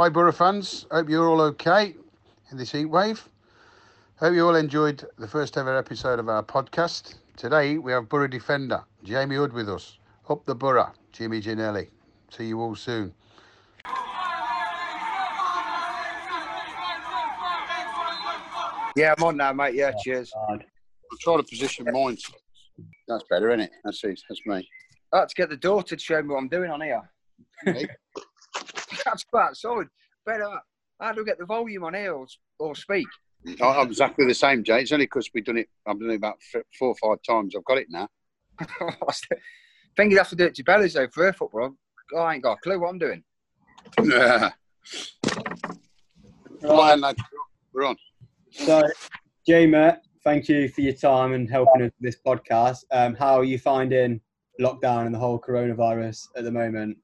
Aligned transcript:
Hi, 0.00 0.08
Borough 0.08 0.30
fans. 0.30 0.86
Hope 0.92 1.08
you're 1.08 1.28
all 1.28 1.40
okay 1.40 1.92
in 2.52 2.56
this 2.56 2.70
heat 2.70 2.84
wave. 2.84 3.28
Hope 4.14 4.32
you 4.32 4.46
all 4.46 4.54
enjoyed 4.54 5.04
the 5.18 5.26
first 5.26 5.58
ever 5.58 5.76
episode 5.76 6.20
of 6.20 6.28
our 6.28 6.44
podcast. 6.44 7.16
Today 7.36 7.78
we 7.78 7.90
have 7.90 8.08
Borough 8.08 8.28
defender 8.28 8.84
Jamie 9.02 9.34
Hood 9.34 9.52
with 9.52 9.68
us. 9.68 9.98
Up 10.28 10.46
the 10.46 10.54
Borough, 10.54 10.92
Jimmy 11.10 11.40
Ginnelly. 11.40 11.88
See 12.30 12.44
you 12.46 12.60
all 12.60 12.76
soon. 12.76 13.12
Yeah, 18.94 19.14
I'm 19.18 19.24
on 19.24 19.36
now, 19.36 19.52
mate. 19.52 19.74
Yeah, 19.74 19.90
oh, 19.92 20.00
cheers. 20.04 20.32
I'm 20.48 20.60
trying 21.22 21.38
to 21.38 21.42
position 21.42 21.86
mine. 21.90 22.16
That's 23.08 23.24
better, 23.28 23.50
isn't 23.50 23.62
it? 23.62 23.72
That's 23.82 24.04
it. 24.04 24.20
That's 24.28 24.40
me. 24.46 24.64
I 25.12 25.18
had 25.18 25.28
to 25.30 25.34
get 25.34 25.50
the 25.50 25.56
daughter 25.56 25.96
to 25.96 26.00
show 26.00 26.22
me 26.22 26.28
what 26.28 26.38
I'm 26.38 26.46
doing 26.46 26.70
on 26.70 26.82
here. 26.82 27.02
Hey? 28.98 29.02
That's 29.10 29.24
quite 29.24 29.56
solid. 29.56 29.88
Better. 30.24 30.48
How 31.00 31.12
do 31.12 31.22
I 31.22 31.24
get 31.24 31.38
the 31.38 31.46
volume 31.46 31.84
on 31.84 31.94
here 31.94 32.12
or, 32.12 32.26
or 32.58 32.74
speak? 32.74 33.06
I- 33.62 33.64
I'm 33.64 33.86
exactly 33.86 34.26
the 34.26 34.34
same, 34.34 34.64
Jay. 34.64 34.82
It's 34.82 34.92
only 34.92 35.06
because 35.06 35.30
we've 35.32 35.44
done 35.44 35.58
it. 35.58 35.68
I've 35.86 35.98
done 35.98 36.10
it 36.10 36.16
about 36.16 36.38
four 36.78 36.88
or 36.88 36.96
five 36.96 37.22
times. 37.22 37.54
I've 37.56 37.64
got 37.64 37.78
it 37.78 37.86
now. 37.88 38.08
think 39.98 40.12
you'd 40.12 40.18
have 40.18 40.28
to 40.28 40.36
do 40.36 40.44
it 40.44 40.54
to 40.54 40.64
Bellies 40.64 40.94
though 40.94 41.08
for 41.08 41.24
her 41.24 41.32
football. 41.32 41.74
I 42.16 42.34
ain't 42.34 42.42
got 42.42 42.58
a 42.58 42.60
clue 42.60 42.80
what 42.80 42.88
I'm 42.88 42.98
doing. 42.98 43.22
Yeah. 44.02 44.50
Right, 46.60 46.98
lad. 46.98 47.14
We're 47.72 47.86
on. 47.86 47.96
So, 48.50 48.82
Jamie, 49.46 49.92
thank 50.24 50.48
you 50.48 50.68
for 50.68 50.80
your 50.80 50.92
time 50.92 51.32
and 51.32 51.48
helping 51.48 51.82
us 51.82 51.92
with 52.00 52.12
this 52.12 52.16
podcast. 52.26 52.78
Um, 52.90 53.14
how 53.14 53.38
are 53.38 53.44
you 53.44 53.60
finding 53.60 54.20
lockdown 54.60 55.06
and 55.06 55.14
the 55.14 55.20
whole 55.20 55.38
coronavirus 55.40 56.26
at 56.36 56.42
the 56.42 56.50
moment? 56.50 56.96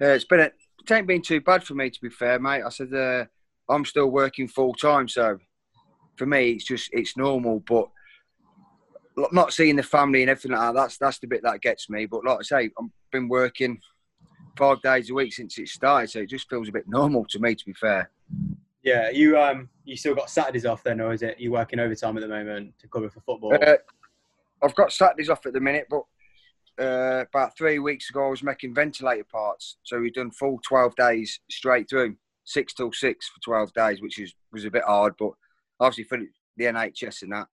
Uh, 0.00 0.06
it's 0.06 0.24
been 0.24 0.40
a, 0.40 0.44
it 0.44 0.90
ain't 0.90 1.06
been 1.06 1.22
too 1.22 1.40
bad 1.40 1.64
for 1.64 1.74
me 1.74 1.90
to 1.90 2.00
be 2.00 2.10
fair, 2.10 2.38
mate. 2.38 2.62
I 2.64 2.68
said 2.68 2.92
uh, 2.92 3.24
I'm 3.68 3.84
still 3.84 4.10
working 4.10 4.48
full 4.48 4.74
time, 4.74 5.08
so 5.08 5.38
for 6.16 6.26
me 6.26 6.52
it's 6.52 6.64
just 6.64 6.90
it's 6.92 7.16
normal. 7.16 7.60
But 7.60 7.88
not 9.32 9.52
seeing 9.52 9.76
the 9.76 9.82
family 9.82 10.22
and 10.22 10.30
everything 10.30 10.52
like 10.52 10.60
that, 10.60 10.74
that's 10.80 10.98
that's 10.98 11.18
the 11.18 11.26
bit 11.26 11.42
that 11.44 11.62
gets 11.62 11.88
me. 11.88 12.06
But 12.06 12.24
like 12.24 12.38
I 12.40 12.42
say, 12.42 12.70
I've 12.78 12.90
been 13.12 13.28
working 13.28 13.80
five 14.56 14.82
days 14.82 15.10
a 15.10 15.14
week 15.14 15.32
since 15.32 15.58
it 15.58 15.68
started, 15.68 16.10
so 16.10 16.20
it 16.20 16.28
just 16.30 16.48
feels 16.50 16.68
a 16.68 16.72
bit 16.72 16.88
normal 16.88 17.24
to 17.30 17.38
me. 17.38 17.54
To 17.54 17.64
be 17.64 17.72
fair, 17.72 18.10
Yeah, 18.82 19.10
you 19.10 19.38
um, 19.38 19.68
you 19.84 19.96
still 19.96 20.14
got 20.14 20.30
Saturdays 20.30 20.66
off 20.66 20.82
then, 20.82 21.00
or 21.00 21.12
is 21.12 21.22
it 21.22 21.38
you 21.38 21.52
working 21.52 21.78
overtime 21.78 22.16
at 22.16 22.20
the 22.20 22.28
moment 22.28 22.74
to 22.80 22.88
cover 22.88 23.08
for 23.08 23.20
football? 23.20 23.54
uh, 23.54 23.76
I've 24.62 24.74
got 24.74 24.92
Saturdays 24.92 25.30
off 25.30 25.46
at 25.46 25.52
the 25.52 25.60
minute, 25.60 25.86
but. 25.88 26.02
Uh, 26.80 27.24
about 27.28 27.56
three 27.56 27.78
weeks 27.78 28.10
ago, 28.10 28.26
I 28.26 28.30
was 28.30 28.42
making 28.42 28.74
ventilator 28.74 29.24
parts, 29.24 29.76
so 29.84 30.00
we've 30.00 30.14
done 30.14 30.30
full 30.30 30.58
twelve 30.66 30.94
days 30.96 31.38
straight 31.50 31.88
through, 31.88 32.16
six 32.44 32.74
till 32.74 32.92
six 32.92 33.28
for 33.28 33.40
twelve 33.40 33.72
days, 33.74 34.02
which 34.02 34.18
is 34.18 34.34
was 34.52 34.64
a 34.64 34.70
bit 34.70 34.84
hard, 34.84 35.14
but 35.18 35.30
obviously 35.80 36.04
for 36.04 36.18
the 36.56 36.64
NHS 36.64 37.22
and 37.22 37.32
that, 37.32 37.46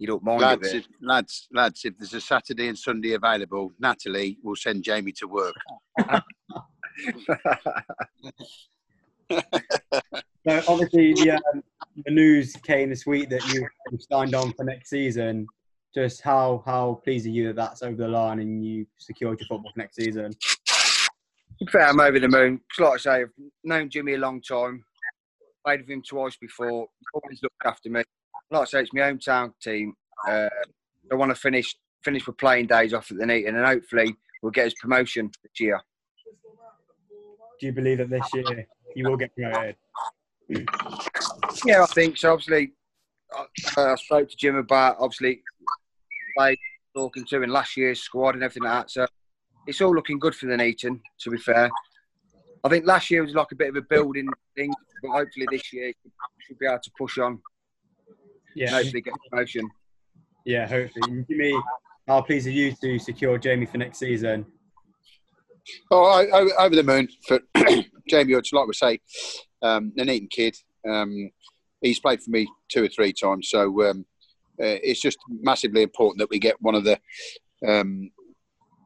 you 0.00 0.06
don't 0.06 0.22
mind 0.22 0.40
Lads, 0.40 0.68
it. 0.68 0.76
if, 0.76 0.86
lads, 1.00 1.48
lads, 1.52 1.84
if 1.84 1.98
there's 1.98 2.14
a 2.14 2.20
Saturday 2.20 2.68
and 2.68 2.78
Sunday 2.78 3.12
available, 3.12 3.72
Natalie 3.78 4.38
will 4.42 4.56
send 4.56 4.84
Jamie 4.84 5.12
to 5.12 5.26
work. 5.26 5.54
So 10.46 10.60
obviously 10.66 11.14
the, 11.14 11.32
um, 11.32 11.62
the 12.04 12.10
news 12.10 12.56
came 12.66 12.90
this 12.90 13.06
week 13.06 13.30
that 13.30 13.46
you 13.52 13.68
signed 14.10 14.34
on 14.34 14.52
for 14.54 14.64
next 14.64 14.90
season. 14.90 15.46
Just 15.94 16.22
how 16.22 16.62
how 16.64 17.00
pleased 17.04 17.26
are 17.26 17.30
you 17.30 17.48
that 17.48 17.56
that's 17.56 17.82
over 17.82 17.96
the 17.96 18.08
line 18.08 18.40
and 18.40 18.64
you 18.64 18.86
secured 18.98 19.38
your 19.40 19.46
football 19.46 19.72
for 19.72 19.78
next 19.78 19.96
season? 19.96 20.32
Fair, 21.70 21.88
I'm 21.88 22.00
over 22.00 22.18
the 22.18 22.28
moon. 22.28 22.60
like 22.78 22.94
I 22.94 22.96
say, 22.96 23.10
I've 23.22 23.30
known 23.62 23.90
Jimmy 23.90 24.14
a 24.14 24.18
long 24.18 24.40
time. 24.40 24.84
Played 25.64 25.80
with 25.80 25.90
him 25.90 26.02
twice 26.02 26.36
before. 26.36 26.88
Always 27.14 27.42
looked 27.42 27.64
after 27.64 27.90
me. 27.90 28.02
Like 28.50 28.62
I 28.62 28.64
say, 28.64 28.80
it's 28.80 28.92
my 28.92 29.00
hometown 29.00 29.52
team. 29.62 29.94
Uh, 30.28 30.48
I 31.10 31.14
want 31.14 31.30
to 31.30 31.40
finish 31.40 31.76
finish 32.02 32.26
with 32.26 32.38
playing 32.38 32.66
days 32.66 32.94
off 32.94 33.10
at 33.10 33.18
the 33.18 33.24
Neaton, 33.24 33.54
and 33.54 33.66
hopefully 33.66 34.14
we'll 34.42 34.50
get 34.50 34.64
his 34.64 34.74
promotion 34.74 35.30
this 35.42 35.60
year. 35.60 35.80
Do 37.60 37.66
you 37.66 37.72
believe 37.72 37.98
that 37.98 38.10
this 38.10 38.28
year 38.34 38.66
you 38.96 39.08
will 39.08 39.16
get 39.16 39.34
promoted? 39.34 39.76
Yeah, 41.64 41.82
I 41.82 41.86
think 41.86 42.16
so. 42.16 42.32
Obviously, 42.32 42.72
I, 43.32 43.80
I 43.80 43.94
spoke 43.96 44.28
to 44.28 44.36
Jim 44.36 44.56
about 44.56 44.96
obviously 44.98 45.42
like 46.36 46.58
talking 46.94 47.24
to 47.26 47.36
him 47.36 47.44
in 47.44 47.50
last 47.50 47.76
year's 47.76 48.00
squad 48.00 48.34
and 48.34 48.42
everything 48.44 48.64
like 48.64 48.82
that. 48.82 48.90
So 48.90 49.06
it's 49.66 49.80
all 49.80 49.94
looking 49.94 50.18
good 50.18 50.34
for 50.34 50.46
the 50.46 50.54
Neaton. 50.56 51.00
To 51.20 51.30
be 51.30 51.38
fair, 51.38 51.70
I 52.64 52.68
think 52.68 52.86
last 52.86 53.10
year 53.10 53.22
was 53.24 53.34
like 53.34 53.52
a 53.52 53.56
bit 53.56 53.68
of 53.70 53.76
a 53.76 53.82
building 53.82 54.28
thing, 54.56 54.72
but 55.02 55.10
hopefully 55.10 55.46
this 55.50 55.72
year 55.72 55.92
we 56.04 56.20
should 56.40 56.58
be 56.58 56.66
able 56.66 56.78
to 56.82 56.90
push 56.98 57.18
on 57.18 57.32
and 57.32 57.40
Yeah, 58.54 58.70
hopefully 58.70 59.00
get 59.02 59.14
promotion. 59.30 59.68
yeah, 60.44 60.66
hopefully. 60.66 61.24
Jimmy, 61.30 61.54
how 62.08 62.20
pleased 62.22 62.46
are 62.46 62.50
you 62.50 62.72
to 62.82 62.98
secure 62.98 63.38
Jamie 63.38 63.66
for 63.66 63.78
next 63.78 63.98
season? 63.98 64.44
Oh, 65.92 66.04
I, 66.04 66.24
I, 66.24 66.64
over 66.66 66.74
the 66.74 66.82
moon 66.82 67.08
for 67.26 67.38
Jamie 68.08 68.34
Hudson, 68.34 68.58
like 68.58 68.66
we 68.66 68.74
say, 68.74 68.98
um, 69.62 69.92
an 69.96 70.10
Eton 70.10 70.28
kid. 70.28 70.56
Um, 70.88 71.30
he's 71.80 72.00
played 72.00 72.20
for 72.20 72.30
me 72.30 72.48
two 72.68 72.82
or 72.84 72.88
three 72.88 73.12
times, 73.12 73.48
so 73.48 73.88
um, 73.88 74.04
uh, 74.62 74.78
it's 74.82 75.00
just 75.00 75.18
massively 75.28 75.82
important 75.82 76.18
that 76.18 76.30
we 76.30 76.38
get 76.38 76.60
one 76.60 76.74
of 76.74 76.84
the. 76.84 76.98
Um, 77.66 78.10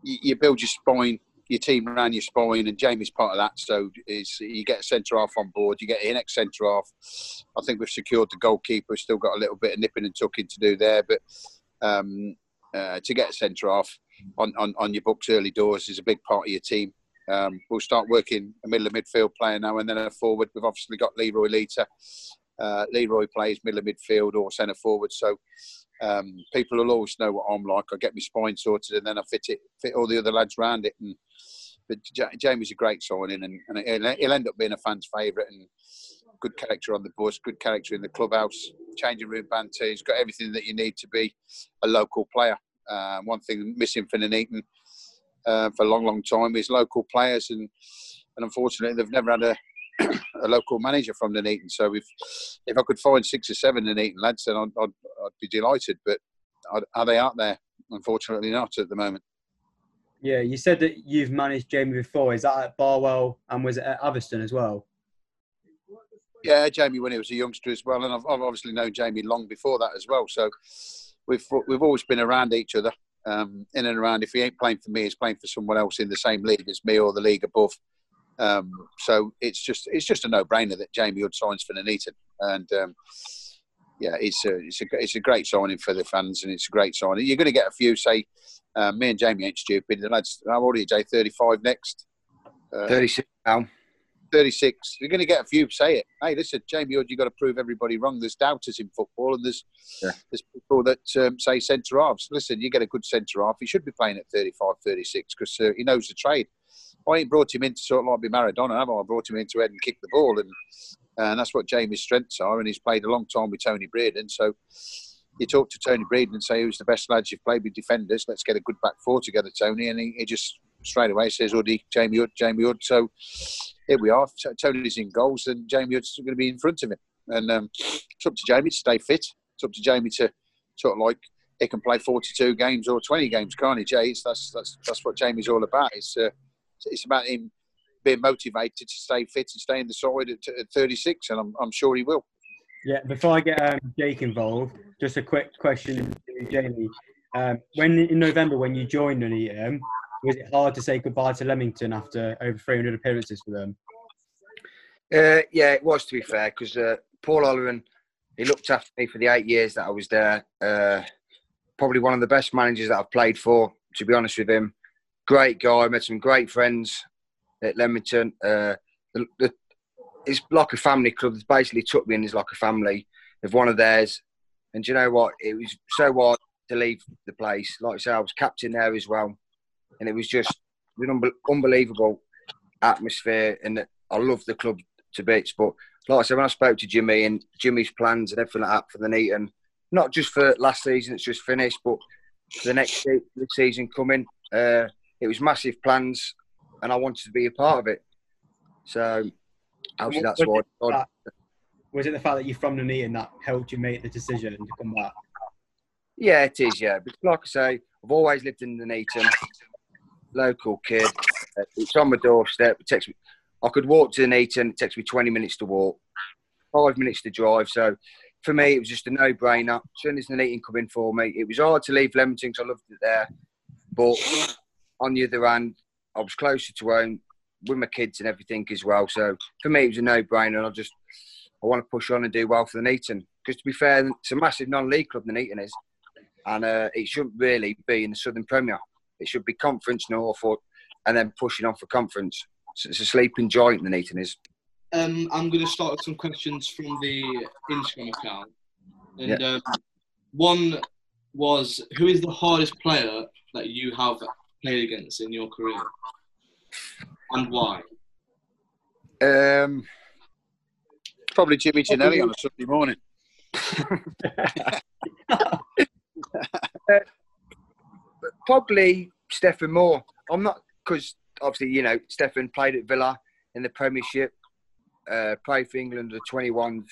you, 0.03 0.19
you 0.22 0.37
build 0.37 0.60
your 0.60 0.69
spine, 0.69 1.19
your 1.48 1.59
team 1.59 1.88
around 1.88 2.14
your 2.14 2.22
spine, 2.22 2.66
and 2.66 2.78
Jamie's 2.78 3.10
part 3.10 3.32
of 3.32 3.38
that. 3.38 3.53
So 3.56 3.91
is 4.06 4.38
you 4.41 4.65
get 4.65 4.81
a 4.81 4.84
centre 4.84 5.19
half 5.19 5.32
on 5.36 5.53
board, 5.54 5.78
you 5.81 5.86
get 5.86 6.03
your 6.03 6.15
next 6.15 6.34
centre 6.34 6.65
half. 6.65 6.91
I 7.56 7.62
think 7.65 7.78
we've 7.78 7.88
secured 7.91 8.31
the 8.31 8.38
goalkeeper. 8.38 8.86
We've 8.91 8.98
still 8.98 9.19
got 9.19 9.36
a 9.36 9.41
little 9.41 9.56
bit 9.56 9.75
of 9.75 9.78
nipping 9.78 10.04
and 10.04 10.15
tucking 10.19 10.48
to 10.48 10.60
do 10.60 10.76
there, 10.76 11.03
but 11.03 11.20
um, 11.82 12.36
uh, 12.75 13.00
to 13.03 13.15
get 13.15 13.31
a 13.31 13.34
centre 13.34 13.69
half 13.69 13.91
on, 14.38 14.53
on, 14.59 14.75
on 14.78 14.94
your 14.94 15.03
books 15.03 15.28
early 15.28 15.50
doors 15.50 15.88
is 15.88 15.98
a 15.98 16.03
big 16.03 16.22
part 16.22 16.47
of 16.47 16.50
your 16.50 16.60
team. 16.60 16.92
Um, 17.28 17.60
we'll 17.69 17.81
start 17.81 18.09
working 18.09 18.54
a 18.65 18.69
middle 18.69 18.86
of 18.86 18.92
midfield 18.92 19.31
player 19.38 19.59
now 19.59 19.78
and 19.78 19.88
then 19.88 19.98
a 19.98 20.10
forward. 20.10 20.48
We've 20.54 20.65
obviously 20.65 20.97
got 20.97 21.16
Leroy 21.16 21.48
Lita. 21.48 21.86
Uh, 22.58 22.86
Leroy 22.92 23.26
plays 23.34 23.60
middle 23.64 23.78
of 23.78 23.84
midfield 23.84 24.34
or 24.34 24.50
centre 24.50 24.74
forward. 24.74 25.12
So 25.12 25.36
um, 26.02 26.36
people 26.52 26.78
will 26.78 26.90
always 26.90 27.16
know 27.18 27.32
what 27.32 27.46
I'm 27.50 27.64
like. 27.64 27.84
I 27.92 27.96
get 27.96 28.14
my 28.14 28.20
spine 28.20 28.56
sorted 28.56 28.96
and 28.96 29.06
then 29.06 29.18
I 29.18 29.22
fit 29.30 29.46
it, 29.48 29.60
fit 29.80 29.94
all 29.94 30.06
the 30.06 30.18
other 30.18 30.32
lads 30.32 30.54
around 30.58 30.86
it. 30.86 30.94
And 31.00 31.14
but 31.88 31.98
Ja- 32.14 32.30
Jamie's 32.38 32.72
a 32.72 32.74
great 32.74 33.02
signing 33.02 33.44
and, 33.44 33.60
and 33.68 33.78
he'll, 33.86 34.16
he'll 34.16 34.32
end 34.32 34.48
up 34.48 34.56
being 34.58 34.72
a 34.72 34.78
fan's 34.78 35.08
favourite 35.14 35.48
and 35.50 35.66
good 36.40 36.56
character 36.56 36.94
on 36.94 37.02
the 37.02 37.10
bus, 37.16 37.38
good 37.42 37.58
character 37.60 37.94
in 37.94 38.02
the 38.02 38.08
clubhouse, 38.08 38.70
changing 38.96 39.28
room 39.28 39.46
banter. 39.50 39.84
He's 39.86 40.02
got 40.02 40.16
everything 40.20 40.52
that 40.52 40.64
you 40.64 40.74
need 40.74 40.96
to 40.98 41.08
be 41.08 41.34
a 41.82 41.86
local 41.86 42.28
player. 42.32 42.56
Uh, 42.90 43.20
one 43.24 43.40
thing 43.40 43.74
missing 43.76 44.06
for 44.10 44.18
Nuneaton 44.18 44.62
uh, 45.46 45.70
for 45.76 45.84
a 45.84 45.88
long, 45.88 46.04
long 46.04 46.22
time 46.22 46.56
is 46.56 46.70
local 46.70 47.06
players, 47.10 47.50
and 47.50 47.68
and 48.36 48.44
unfortunately 48.44 48.94
they've 48.94 49.10
never 49.10 49.30
had 49.30 49.42
a 49.42 49.56
a 50.42 50.48
local 50.48 50.78
manager 50.78 51.14
from 51.14 51.32
Nuneaton. 51.32 51.68
So 51.70 51.94
if 51.94 52.04
if 52.66 52.76
I 52.76 52.82
could 52.86 52.98
find 52.98 53.24
six 53.24 53.50
or 53.50 53.54
seven 53.54 53.84
Nuneaton 53.84 54.20
lads, 54.20 54.44
then 54.46 54.56
I'd, 54.56 54.68
I'd, 54.80 54.90
I'd 55.24 55.30
be 55.40 55.48
delighted. 55.48 55.98
But 56.04 56.18
are- 56.72 56.86
are 56.94 57.06
they 57.06 57.18
out 57.18 57.36
there? 57.36 57.58
Unfortunately, 57.90 58.50
not 58.50 58.72
at 58.78 58.88
the 58.88 58.96
moment. 58.96 59.22
Yeah, 60.22 60.40
you 60.40 60.56
said 60.56 60.80
that 60.80 61.06
you've 61.06 61.30
managed 61.30 61.70
Jamie 61.70 61.92
before. 61.92 62.34
Is 62.34 62.42
that 62.42 62.58
at 62.58 62.76
Barwell 62.76 63.38
and 63.48 63.64
was 63.64 63.76
it 63.76 63.84
at 63.84 64.02
Atherstone 64.02 64.40
as 64.40 64.52
well? 64.52 64.86
Yeah, 66.42 66.68
Jamie 66.68 67.00
when 67.00 67.12
he 67.12 67.18
was 67.18 67.30
a 67.30 67.34
youngster 67.34 67.70
as 67.70 67.82
well, 67.84 68.04
and 68.04 68.12
I've, 68.12 68.26
I've 68.28 68.40
obviously 68.40 68.72
known 68.72 68.92
Jamie 68.92 69.22
long 69.22 69.46
before 69.48 69.78
that 69.78 69.90
as 69.96 70.06
well. 70.08 70.26
So 70.28 70.50
we've 71.26 71.44
we've 71.68 71.82
always 71.82 72.04
been 72.04 72.20
around 72.20 72.52
each 72.54 72.74
other, 72.74 72.92
um, 73.26 73.66
in 73.74 73.86
and 73.86 73.98
around. 73.98 74.22
If 74.22 74.30
he 74.32 74.42
ain't 74.42 74.58
playing 74.58 74.78
for 74.78 74.90
me, 74.90 75.02
he's 75.02 75.14
playing 75.16 75.36
for 75.36 75.46
someone 75.46 75.76
else 75.76 75.98
in 75.98 76.08
the 76.08 76.16
same 76.16 76.42
league 76.44 76.68
as 76.68 76.80
me 76.84 76.98
or 76.98 77.12
the 77.12 77.20
league 77.20 77.44
above. 77.44 77.72
Um, 78.38 78.70
so 78.98 79.32
it's 79.41 79.62
just 79.62 79.88
it's 79.92 80.04
just 80.04 80.24
a 80.24 80.28
no-brainer 80.28 80.77
that 80.78 80.92
Jamie 80.92 81.22
Hood 81.22 81.34
signs 81.34 81.62
for 81.62 81.72
Nuneaton, 81.74 82.15
and 82.41 82.71
um, 82.72 82.94
yeah, 84.00 84.16
it's 84.21 84.44
a 84.44 84.56
it's 84.59 84.80
a 84.83 84.86
it's 84.92 85.15
a 85.15 85.21
great 85.21 85.47
signing 85.47 85.78
for 85.78 85.94
the 85.94 86.04
fans, 86.04 86.44
and 86.44 86.53
it's 86.53 86.68
a 86.68 86.72
great 86.72 86.94
signing. 86.94 87.27
You're 87.27 87.36
going 87.36 87.47
to 87.47 87.53
get 87.53 87.68
a 87.68 87.72
few 87.72 87.97
say, 87.97 88.27
uh, 88.74 88.92
me 88.92 89.10
and 89.10 89.18
Jamie 89.18 89.47
ain't 89.47 89.59
stupid. 89.59 90.00
The 90.00 90.09
lads, 90.09 90.42
how 90.48 90.62
old 90.62 90.77
are 90.77 90.80
you, 90.80 90.86
Jay? 90.86 91.03
Thirty-five 91.03 91.62
next. 91.62 92.06
Uh, 92.72 92.88
36 92.88 93.27
now. 93.47 93.65
36. 94.33 94.97
You're 95.00 95.09
going 95.09 95.21
to 95.21 95.27
get 95.27 95.41
a 95.41 95.47
few 95.47 95.71
say 95.71 95.98
it. 95.98 96.06
Hey, 96.21 96.34
listen, 96.34 96.60
Jamie 96.68 96.97
Hood, 96.97 97.06
you've 97.09 97.18
got 97.18 97.24
to 97.24 97.30
prove 97.38 97.59
everybody 97.59 97.97
wrong. 97.97 98.18
There's 98.18 98.34
doubters 98.34 98.78
in 98.80 98.91
football, 98.94 99.34
and 99.34 99.44
there's 99.44 99.65
Yeah. 100.03 100.10
there's 100.30 100.42
people 100.53 100.83
that 100.83 100.98
um, 101.16 101.38
say 101.38 101.60
centre 101.60 102.00
halves. 102.00 102.28
Listen, 102.30 102.60
you 102.60 102.68
get 102.71 102.83
a 102.83 102.86
good 102.86 103.04
centre 103.04 103.44
half. 103.44 103.56
He 103.60 103.66
should 103.66 103.84
be 103.84 103.92
playing 103.92 104.18
at 104.18 104.24
35, 104.34 104.74
36 104.84 105.34
because 105.38 105.56
uh, 105.60 105.71
he 105.77 105.84
knows 105.84 106.09
the 106.09 106.15
trade. 106.15 106.48
I 107.08 107.18
ain't 107.18 107.30
brought 107.30 107.54
him 107.54 107.62
in 107.62 107.74
to 107.74 107.80
sort 107.80 108.00
of 108.00 108.10
like 108.10 108.20
be 108.20 108.28
Maradona, 108.28 108.78
have 108.78 108.91
I? 108.91 108.94
I 108.94 109.03
brought 109.06 109.28
him 109.28 109.36
in 109.36 109.47
to 109.53 109.60
head 109.60 109.70
and 109.70 109.82
kick 109.82 109.98
the 110.03 110.08
ball, 110.12 110.38
and 110.38 110.50
and 111.18 111.38
that's 111.38 111.54
what 111.54 111.66
Jamie's 111.66 112.03
strengths 112.03 112.41
are. 112.41 112.58
And 112.58 112.66
he's 112.66 112.78
played 112.78 113.04
a 113.04 113.10
long 113.10 113.26
time 113.26 113.50
with 113.50 113.60
Tony 113.64 113.88
Breeden, 113.94 114.30
so. 114.30 114.54
You 115.38 115.47
talk 115.47 115.68
to 115.68 115.78
Tony 115.86 116.03
Breeden 116.10 116.32
and 116.32 116.42
say, 116.42 116.62
"Who's 116.62 116.78
the 116.78 116.86
best 116.86 117.10
lads 117.10 117.30
you've 117.30 117.44
played 117.44 117.62
with 117.62 117.74
defenders? 117.74 118.24
Let's 118.26 118.42
get 118.42 118.56
a 118.56 118.60
good 118.60 118.76
back 118.82 118.94
four 119.04 119.20
together, 119.20 119.50
Tony." 119.60 119.91
And 119.91 120.00
he, 120.00 120.14
he 120.16 120.24
just 120.24 120.58
straight 120.86 121.10
away 121.10 121.28
says 121.30 121.53
Uddy, 121.53 121.82
Jamie 121.92 122.18
Hood, 122.18 122.30
Jamie 122.36 122.64
Hood. 122.64 122.78
So 122.80 123.10
here 123.86 123.98
we 124.00 124.10
are. 124.10 124.26
Tony's 124.60 124.97
in 124.97 125.10
goals, 125.10 125.47
and 125.47 125.68
Jamie 125.68 125.94
Hood's 125.94 126.16
going 126.16 126.32
to 126.32 126.36
be 126.36 126.48
in 126.48 126.59
front 126.59 126.82
of 126.82 126.92
him. 126.92 126.98
And 127.28 127.50
um, 127.50 127.70
it's 127.78 128.26
up 128.26 128.34
to 128.34 128.42
Jamie 128.47 128.70
to 128.70 128.76
stay 128.76 128.98
fit. 128.98 129.26
It's 129.54 129.64
up 129.64 129.72
to 129.72 129.82
Jamie 129.82 130.10
to 130.10 130.30
sort 130.76 130.92
of 130.94 130.98
like 130.98 131.18
he 131.59 131.68
can 131.68 131.80
play 131.80 131.98
42 131.98 132.54
games 132.54 132.88
or 132.88 133.00
20 133.00 133.28
games, 133.28 133.54
can't 133.54 133.78
he, 133.78 133.84
Jay? 133.84 134.14
That's 134.24 134.50
that's 134.52 134.78
that's 134.86 135.04
what 135.04 135.16
Jamie's 135.16 135.48
all 135.48 135.64
about. 135.64 135.91
It's 135.94 136.16
uh, 136.16 136.30
it's 136.84 137.04
about 137.04 137.26
him 137.26 137.50
being 138.04 138.20
motivated 138.20 138.88
to 138.88 138.94
stay 138.94 139.24
fit 139.24 139.50
and 139.52 139.60
stay 139.60 139.80
in 139.80 139.88
the 139.88 139.94
side 139.94 140.30
at, 140.30 140.60
at 140.60 140.70
36, 140.72 141.30
and 141.30 141.40
I'm, 141.40 141.54
I'm 141.60 141.72
sure 141.72 141.96
he 141.96 142.02
will. 142.02 142.24
Yeah, 142.84 143.00
before 143.06 143.36
I 143.36 143.40
get 143.40 143.60
um, 143.60 143.80
Jake 143.98 144.22
involved, 144.22 144.76
just 145.00 145.16
a 145.16 145.22
quick 145.22 145.50
question 145.58 146.14
to 146.28 146.50
Jamie. 146.50 146.88
Um, 147.34 147.58
when 147.74 147.98
in 147.98 148.18
November, 148.18 148.56
when 148.56 148.74
you 148.74 148.84
joined 148.86 149.20
Nuneaton, 149.20 149.80
was 150.22 150.36
it 150.36 150.46
hard 150.52 150.74
to 150.76 150.82
say 150.82 150.98
goodbye 150.98 151.32
to 151.34 151.44
Leamington 151.44 151.92
after 151.92 152.36
over 152.40 152.56
300 152.56 152.94
appearances 152.94 153.42
for 153.44 153.50
them? 153.50 153.76
Uh, 155.12 155.42
yeah, 155.52 155.72
it 155.72 155.84
was 155.84 156.04
to 156.06 156.14
be 156.14 156.22
fair 156.22 156.50
because 156.50 156.76
uh, 156.76 156.96
Paul 157.22 157.44
Oliver, 157.44 157.80
he 158.36 158.44
looked 158.44 158.70
after 158.70 158.90
me 158.96 159.06
for 159.06 159.18
the 159.18 159.28
eight 159.28 159.46
years 159.46 159.74
that 159.74 159.86
I 159.86 159.90
was 159.90 160.08
there. 160.08 160.44
Uh, 160.60 161.02
probably 161.76 162.00
one 162.00 162.14
of 162.14 162.20
the 162.20 162.26
best 162.26 162.54
managers 162.54 162.88
that 162.88 162.98
I've 162.98 163.10
played 163.10 163.38
for. 163.38 163.72
To 163.96 164.04
be 164.04 164.14
honest 164.14 164.38
with 164.38 164.50
him, 164.50 164.74
great 165.26 165.60
guy. 165.60 165.80
I 165.80 165.88
met 165.88 166.04
some 166.04 166.18
great 166.18 166.50
friends 166.50 167.04
at 167.62 167.76
Leamington. 167.76 168.32
Uh, 168.42 168.74
the, 169.14 169.26
the, 169.38 169.52
it's 170.26 170.40
like 170.50 170.72
a 170.72 170.78
family 170.78 171.10
club. 171.10 171.34
They 171.34 171.42
basically 171.48 171.82
took 171.82 172.06
me 172.06 172.14
in 172.14 172.24
as 172.24 172.34
like 172.34 172.50
a 172.52 172.56
family 172.56 173.06
of 173.42 173.54
one 173.54 173.68
of 173.68 173.76
theirs. 173.76 174.22
And 174.74 174.86
you 174.86 174.94
know 174.94 175.10
what? 175.10 175.34
It 175.40 175.54
was 175.54 175.76
so 175.90 176.12
hard 176.12 176.38
to 176.68 176.76
leave 176.76 177.00
the 177.26 177.32
place. 177.32 177.76
Like 177.80 177.94
I 177.94 177.98
said, 177.98 178.14
I 178.14 178.20
was 178.20 178.32
captain 178.32 178.72
there 178.72 178.94
as 178.94 179.08
well, 179.08 179.36
and 180.00 180.08
it 180.08 180.14
was 180.14 180.28
just 180.28 180.54
an 180.98 181.22
unbelievable 181.48 182.20
atmosphere. 182.82 183.58
And 183.64 183.86
I 184.10 184.16
love 184.18 184.44
the 184.46 184.54
club 184.54 184.80
to 185.14 185.22
bits. 185.22 185.54
But 185.56 185.72
like 186.08 186.20
I 186.20 186.22
said, 186.22 186.36
when 186.36 186.44
I 186.44 186.48
spoke 186.48 186.78
to 186.78 186.86
Jimmy 186.86 187.24
and 187.24 187.44
Jimmy's 187.58 187.90
plans 187.92 188.32
and 188.32 188.40
everything 188.40 188.62
like 188.62 188.70
that 188.70 188.90
for 188.90 188.98
the 188.98 189.08
Neaton, 189.08 189.48
not 189.92 190.12
just 190.12 190.30
for 190.30 190.54
last 190.58 190.82
season, 190.82 191.14
it's 191.14 191.24
just 191.24 191.42
finished, 191.42 191.78
but 191.84 191.98
for 192.52 192.68
the 192.68 192.74
next 192.74 193.06
season 193.54 193.88
coming, 193.94 194.26
uh, 194.52 194.86
it 195.26 195.28
was 195.28 195.40
massive 195.40 195.82
plans, 195.82 196.34
and 196.82 196.92
I 196.92 196.96
wanted 196.96 197.24
to 197.24 197.30
be 197.32 197.46
a 197.46 197.50
part 197.50 197.80
of 197.80 197.86
it. 197.88 198.02
So 198.84 199.28
obviously 199.98 200.22
that's 200.22 200.40
was 200.40 200.64
why. 200.80 200.88
It 200.88 200.92
that, 200.92 201.08
was 201.92 202.06
it 202.06 202.12
the 202.12 202.20
fact 202.20 202.36
that 202.36 202.46
you're 202.46 202.56
from 202.56 202.76
Nuneaton 202.76 203.14
that 203.14 203.30
helped 203.44 203.72
you 203.72 203.78
make 203.78 204.02
the 204.02 204.08
decision 204.08 204.52
to 204.52 204.66
come 204.78 204.94
back? 204.94 205.12
Yeah, 206.16 206.44
it 206.44 206.60
is. 206.60 206.80
Yeah, 206.80 206.98
but 207.04 207.14
like 207.22 207.40
I 207.44 207.46
say, 207.46 207.80
I've 208.04 208.10
always 208.10 208.44
lived 208.44 208.62
in 208.62 208.78
Nuneaton, 208.78 209.28
local 210.32 210.78
kid. 210.86 211.06
It's 211.76 211.96
on 211.96 212.10
my 212.10 212.16
doorstep. 212.22 212.76
It 212.80 212.86
takes 212.86 213.08
me. 213.08 213.14
I 213.62 213.68
could 213.70 213.86
walk 213.86 214.12
to 214.12 214.22
Nuneaton. 214.22 214.70
It 214.70 214.76
takes 214.76 214.96
me 214.96 215.02
20 215.02 215.30
minutes 215.30 215.56
to 215.58 215.66
walk, 215.66 215.98
five 216.72 216.96
minutes 216.98 217.22
to 217.22 217.30
drive. 217.30 217.68
So 217.68 217.96
for 218.42 218.54
me, 218.54 218.74
it 218.74 218.78
was 218.78 218.88
just 218.88 219.06
a 219.08 219.10
no-brainer. 219.10 219.76
As 219.76 219.82
soon 219.96 220.18
as 220.18 220.28
Nuneaton 220.30 220.60
come 220.64 220.76
in 220.76 220.88
for 220.88 221.12
me, 221.12 221.34
it 221.36 221.48
was 221.48 221.58
hard 221.58 221.82
to 221.84 221.92
leave 221.92 222.14
Leamington 222.14 222.50
because 222.50 222.64
I 222.64 222.68
loved 222.68 222.82
it 222.90 222.98
there. 223.00 223.28
But 223.92 224.16
on 225.01 225.15
the 225.15 225.25
other 225.25 225.47
hand, 225.47 225.75
I 226.16 226.21
was 226.21 226.34
closer 226.34 226.72
to 226.72 226.84
home 226.87 227.21
with 227.69 227.78
my 227.78 227.87
kids 227.87 228.21
and 228.21 228.28
everything 228.28 228.66
as 228.71 228.84
well. 228.84 229.07
So 229.09 229.37
for 229.63 229.69
me, 229.69 229.84
it 229.84 229.89
was 229.89 229.98
a 229.98 230.03
no-brainer. 230.03 230.59
And 230.59 230.66
I 230.66 230.71
just 230.71 230.93
I 231.63 231.66
want 231.66 231.84
to 231.84 231.89
push 231.91 232.10
on 232.10 232.25
and 232.25 232.33
do 232.33 232.47
well 232.47 232.66
for 232.66 232.78
the 232.78 232.83
Nuneaton. 232.89 233.27
Because 233.45 233.59
to 233.60 233.65
be 233.65 233.72
fair, 233.72 234.07
it's 234.09 234.33
a 234.33 234.37
massive 234.37 234.69
non-league 234.69 235.09
club. 235.09 235.25
The 235.27 235.33
Nuneaton 235.33 235.60
is, 235.60 235.72
and 236.47 236.65
uh, 236.65 236.89
it 236.95 237.09
shouldn't 237.09 237.34
really 237.37 237.78
be 237.87 238.04
in 238.04 238.10
the 238.10 238.16
Southern 238.16 238.45
Premier. 238.45 238.78
It 239.21 239.28
should 239.28 239.45
be 239.45 239.54
Conference 239.54 240.10
North 240.10 240.39
Norfolk, 240.43 240.60
and 241.07 241.16
then 241.16 241.33
pushing 241.39 241.66
on 241.66 241.75
for 241.75 241.87
Conference. 241.87 242.45
So 242.75 242.91
it's 242.91 243.01
a 243.01 243.07
sleeping 243.07 243.48
giant. 243.48 243.83
The 243.83 243.89
Nuneaton 243.91 244.19
is. 244.21 244.37
Um, 244.93 245.28
I'm 245.33 245.51
going 245.51 245.65
to 245.65 245.71
start 245.71 245.93
with 245.93 246.03
some 246.03 246.15
questions 246.15 246.69
from 246.69 246.98
the 247.01 247.22
Instagram 247.71 248.09
account, 248.16 248.53
and 249.19 249.41
Yeah. 249.41 249.54
um, 249.54 249.63
one 250.33 250.81
was, 251.34 251.81
who 251.97 252.07
is 252.07 252.21
the 252.21 252.31
hardest 252.31 252.78
player 252.81 253.25
that 253.54 253.69
you 253.71 253.95
have 253.95 254.19
played 254.62 254.84
against 254.84 255.20
in 255.20 255.32
your 255.32 255.48
career, 255.48 255.82
and 257.32 257.50
why? 257.50 257.82
Um, 259.23 259.85
Probably 261.37 261.58
Jimmy 261.58 261.82
Ginnelly 261.82 262.23
on 262.23 262.30
a 262.30 262.35
Sunday 262.38 262.64
morning. 262.64 262.97
probably 268.47 269.11
Stephen 269.30 269.73
Moore. 269.73 270.02
I'm 270.30 270.42
not 270.42 270.62
because 270.82 271.14
obviously 271.42 271.68
you 271.68 271.82
know 271.82 271.99
Stephen 272.09 272.49
played 272.54 272.75
at 272.75 272.87
Villa 272.87 273.18
in 273.54 273.62
the 273.62 273.68
Premiership, 273.68 274.32
uh, 275.11 275.37
played 275.44 275.70
for 275.70 275.76
England 275.76 276.11
the 276.12 276.20
21s. 276.32 276.87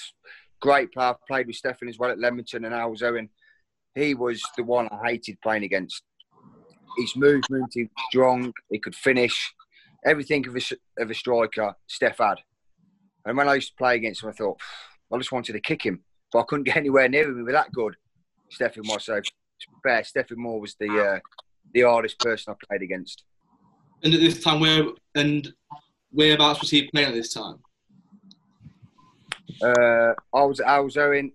Great 0.61 0.93
player. 0.93 1.15
Played 1.27 1.47
with 1.47 1.57
Stephen 1.57 1.89
as 1.89 1.99
well 1.99 2.11
at 2.11 2.19
Leamington 2.19 2.67
and 2.67 2.75
Halesowen. 2.75 3.31
He 3.95 4.15
was 4.15 4.43
the 4.59 4.65
one 4.65 4.91
I 4.91 5.13
hated 5.13 5.41
playing 5.41 5.65
against. 5.65 6.03
His 6.97 7.17
movement, 7.17 7.73
he 7.73 7.85
was 7.85 7.91
strong. 8.09 8.53
He 8.71 8.79
could 8.79 8.95
finish. 8.95 9.53
Everything 10.05 10.47
of 10.47 10.57
a, 10.57 11.03
of 11.03 11.11
a 11.11 11.15
striker, 11.15 11.75
Steph 11.87 12.19
had. 12.19 12.37
And 13.25 13.37
when 13.37 13.49
I 13.49 13.55
used 13.55 13.71
to 13.71 13.77
play 13.77 13.97
against 13.97 14.23
him, 14.23 14.29
I 14.29 14.33
thought 14.33 14.61
I 15.13 15.19
just 15.19 15.33
wanted 15.33 15.55
to 15.55 15.61
kick 15.61 15.85
him, 15.85 16.05
but 16.33 16.41
I 16.41 16.45
couldn't 16.47 16.65
get 16.65 16.77
anywhere 16.79 17.09
near 17.09 17.29
him. 17.29 17.37
He 17.37 17.43
was 17.43 17.55
that 17.55 17.73
good. 17.73 17.97
Stephen 18.51 18.83
was 18.87 19.05
so. 19.05 19.21
Fair, 19.83 20.05
Stephen 20.05 20.41
Moore 20.41 20.61
was 20.61 20.77
the 20.79 20.89
uh, 20.89 21.19
the 21.73 21.83
hardest 21.83 22.19
person 22.19 22.53
I 22.53 22.67
played 22.67 22.83
against. 22.83 23.25
And 24.03 24.13
at 24.13 24.21
this 24.21 24.43
time, 24.43 24.61
where 24.61 24.85
and 25.15 25.53
whereabouts 26.11 26.61
was 26.61 26.71
he 26.71 26.89
playing 26.91 27.09
at 27.09 27.15
this 27.15 27.33
time? 27.33 27.57
Uh, 29.63 30.13
I 30.35 30.45
was 30.45 30.61
I 30.61 30.79
was 30.81 30.97
Owen. 30.97 31.33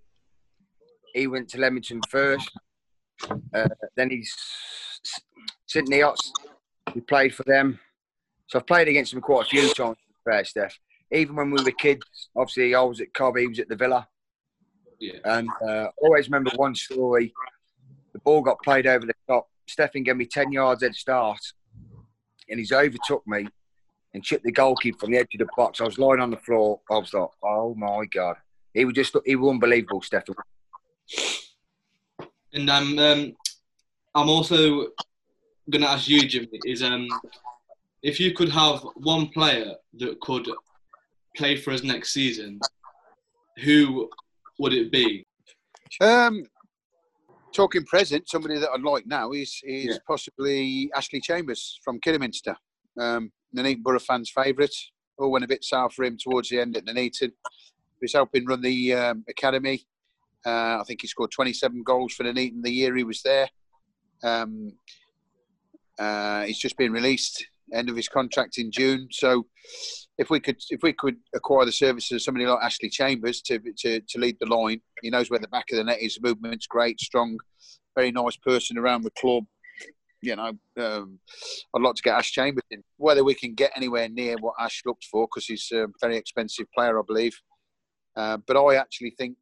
He 1.13 1.27
went 1.27 1.49
to 1.49 1.57
Leamington 1.59 2.01
first. 2.09 2.51
Uh, 3.53 3.67
then 3.97 4.11
he's 4.11 4.33
Sydney 5.69 5.99
Ots. 5.99 6.31
He 6.95 6.99
played 6.99 7.33
for 7.33 7.43
them. 7.43 7.79
So 8.47 8.57
I've 8.57 8.65
played 8.65 8.87
against 8.87 9.13
him 9.13 9.21
quite 9.21 9.45
a 9.45 9.49
few 9.49 9.61
times. 9.61 9.97
to 9.97 10.07
be 10.07 10.31
Fair 10.31 10.43
Steph. 10.43 10.77
Even 11.11 11.35
when 11.35 11.51
we 11.51 11.63
were 11.63 11.71
kids, 11.71 12.29
obviously 12.35 12.73
I 12.73 12.81
was 12.81 12.99
at 12.99 13.13
Cobb, 13.13 13.37
he 13.37 13.47
was 13.47 13.59
at 13.59 13.69
the 13.69 13.75
Villa. 13.75 14.07
Yeah. 14.99 15.19
And 15.23 15.47
uh, 15.67 15.87
always 16.01 16.27
remember 16.27 16.51
one 16.55 16.73
story. 16.73 17.31
The 18.13 18.19
ball 18.19 18.41
got 18.41 18.61
played 18.63 18.87
over 18.87 19.05
the 19.05 19.13
top. 19.27 19.47
Stephen 19.67 20.03
gave 20.03 20.17
me 20.17 20.25
10 20.25 20.51
yards 20.51 20.81
head 20.81 20.95
start. 20.95 21.39
And 22.49 22.59
he's 22.59 22.71
overtook 22.71 23.25
me 23.27 23.47
and 24.15 24.23
chipped 24.23 24.43
the 24.43 24.51
goalkeeper 24.51 24.97
from 24.97 25.11
the 25.11 25.19
edge 25.19 25.27
of 25.35 25.39
the 25.39 25.47
box. 25.55 25.79
I 25.79 25.83
was 25.83 25.99
lying 25.99 26.19
on 26.19 26.31
the 26.31 26.37
floor. 26.37 26.81
I 26.89 26.97
was 26.97 27.13
like, 27.13 27.29
oh 27.43 27.75
my 27.75 28.05
God. 28.11 28.37
He 28.73 28.85
was 28.85 28.95
just, 28.95 29.15
he 29.23 29.35
was 29.35 29.51
unbelievable, 29.51 30.01
Stephen. 30.01 30.35
And 32.53 32.69
um, 32.71 32.97
um, 32.97 33.35
I'm 34.15 34.29
also 34.29 34.87
going 35.69 35.81
to 35.81 35.89
ask 35.89 36.07
you, 36.07 36.27
Jimmy, 36.27 36.47
is 36.65 36.81
um, 36.83 37.07
if 38.03 38.19
you 38.19 38.33
could 38.33 38.49
have 38.49 38.81
one 38.95 39.27
player 39.29 39.73
that 39.99 40.19
could 40.21 40.47
play 41.35 41.55
for 41.55 41.71
us 41.71 41.83
next 41.83 42.13
season, 42.13 42.59
who 43.63 44.09
would 44.59 44.73
it 44.73 44.91
be? 44.91 45.25
Um, 46.01 46.43
talking 47.53 47.83
present, 47.85 48.29
somebody 48.29 48.57
that 48.59 48.69
I'd 48.69 48.81
like 48.81 49.05
now 49.05 49.31
is 49.31 49.59
is 49.63 49.85
Yeah. 49.85 49.97
possibly 50.07 50.89
Ashley 50.95 51.21
Chambers 51.21 51.79
from 51.83 51.99
Kidderminster. 51.99 52.55
Um, 52.99 53.31
Nuneaton 53.53 53.83
Borough 53.83 53.99
fans' 53.99 54.31
favourite. 54.31 54.73
All 55.17 55.31
went 55.31 55.43
a 55.45 55.47
bit 55.47 55.63
south 55.63 55.93
for 55.93 56.05
him 56.05 56.17
towards 56.17 56.49
the 56.49 56.59
end 56.59 56.77
at 56.77 56.85
Nuneaton. 56.85 57.31
He 57.31 58.03
was 58.03 58.13
helping 58.13 58.45
run 58.45 58.61
the 58.61 58.93
um, 58.93 59.25
academy. 59.27 59.85
Uh, 60.45 60.79
I 60.79 60.83
think 60.87 61.01
he 61.01 61.07
scored 61.07 61.31
27 61.31 61.83
goals 61.83 62.13
for 62.13 62.23
Nuneaton 62.23 62.61
the 62.61 62.71
year 62.71 62.95
he 62.95 63.03
was 63.03 63.21
there. 63.23 63.49
Um, 64.23 64.71
uh, 65.99 66.43
he's 66.43 66.59
just 66.59 66.77
been 66.77 66.91
released, 66.91 67.45
end 67.73 67.89
of 67.89 67.95
his 67.95 68.07
contract 68.07 68.57
in 68.57 68.71
June. 68.71 69.07
So, 69.11 69.45
if 70.17 70.29
we 70.29 70.39
could, 70.39 70.57
if 70.69 70.81
we 70.81 70.93
could 70.93 71.17
acquire 71.35 71.65
the 71.65 71.71
services 71.71 72.11
of 72.11 72.21
somebody 72.21 72.45
like 72.45 72.63
Ashley 72.63 72.89
Chambers 72.89 73.41
to 73.43 73.59
to, 73.77 73.99
to 73.99 74.19
lead 74.19 74.37
the 74.39 74.47
line, 74.47 74.81
he 75.01 75.09
knows 75.09 75.29
where 75.29 75.39
the 75.39 75.47
back 75.49 75.65
of 75.71 75.77
the 75.77 75.83
net 75.83 76.01
is. 76.01 76.19
Movement's 76.21 76.67
great, 76.67 76.99
strong, 76.99 77.37
very 77.95 78.11
nice 78.11 78.37
person 78.37 78.77
around 78.77 79.03
the 79.03 79.11
club. 79.11 79.43
You 80.21 80.35
know, 80.35 80.51
um, 80.77 81.19
I'd 81.73 81.81
like 81.81 81.95
to 81.95 82.01
get 82.01 82.15
Ash 82.15 82.31
Chambers 82.31 82.63
in. 82.71 82.83
Whether 82.97 83.23
we 83.23 83.33
can 83.33 83.53
get 83.53 83.71
anywhere 83.75 84.09
near 84.09 84.35
what 84.39 84.55
Ash 84.59 84.81
looked 84.85 85.05
for, 85.05 85.27
because 85.27 85.45
he's 85.45 85.69
a 85.71 85.87
very 86.01 86.17
expensive 86.17 86.65
player, 86.75 86.99
I 86.99 87.03
believe. 87.07 87.37
Uh, 88.15 88.37
but 88.45 88.57
I 88.57 88.75
actually 88.75 89.11
think 89.17 89.37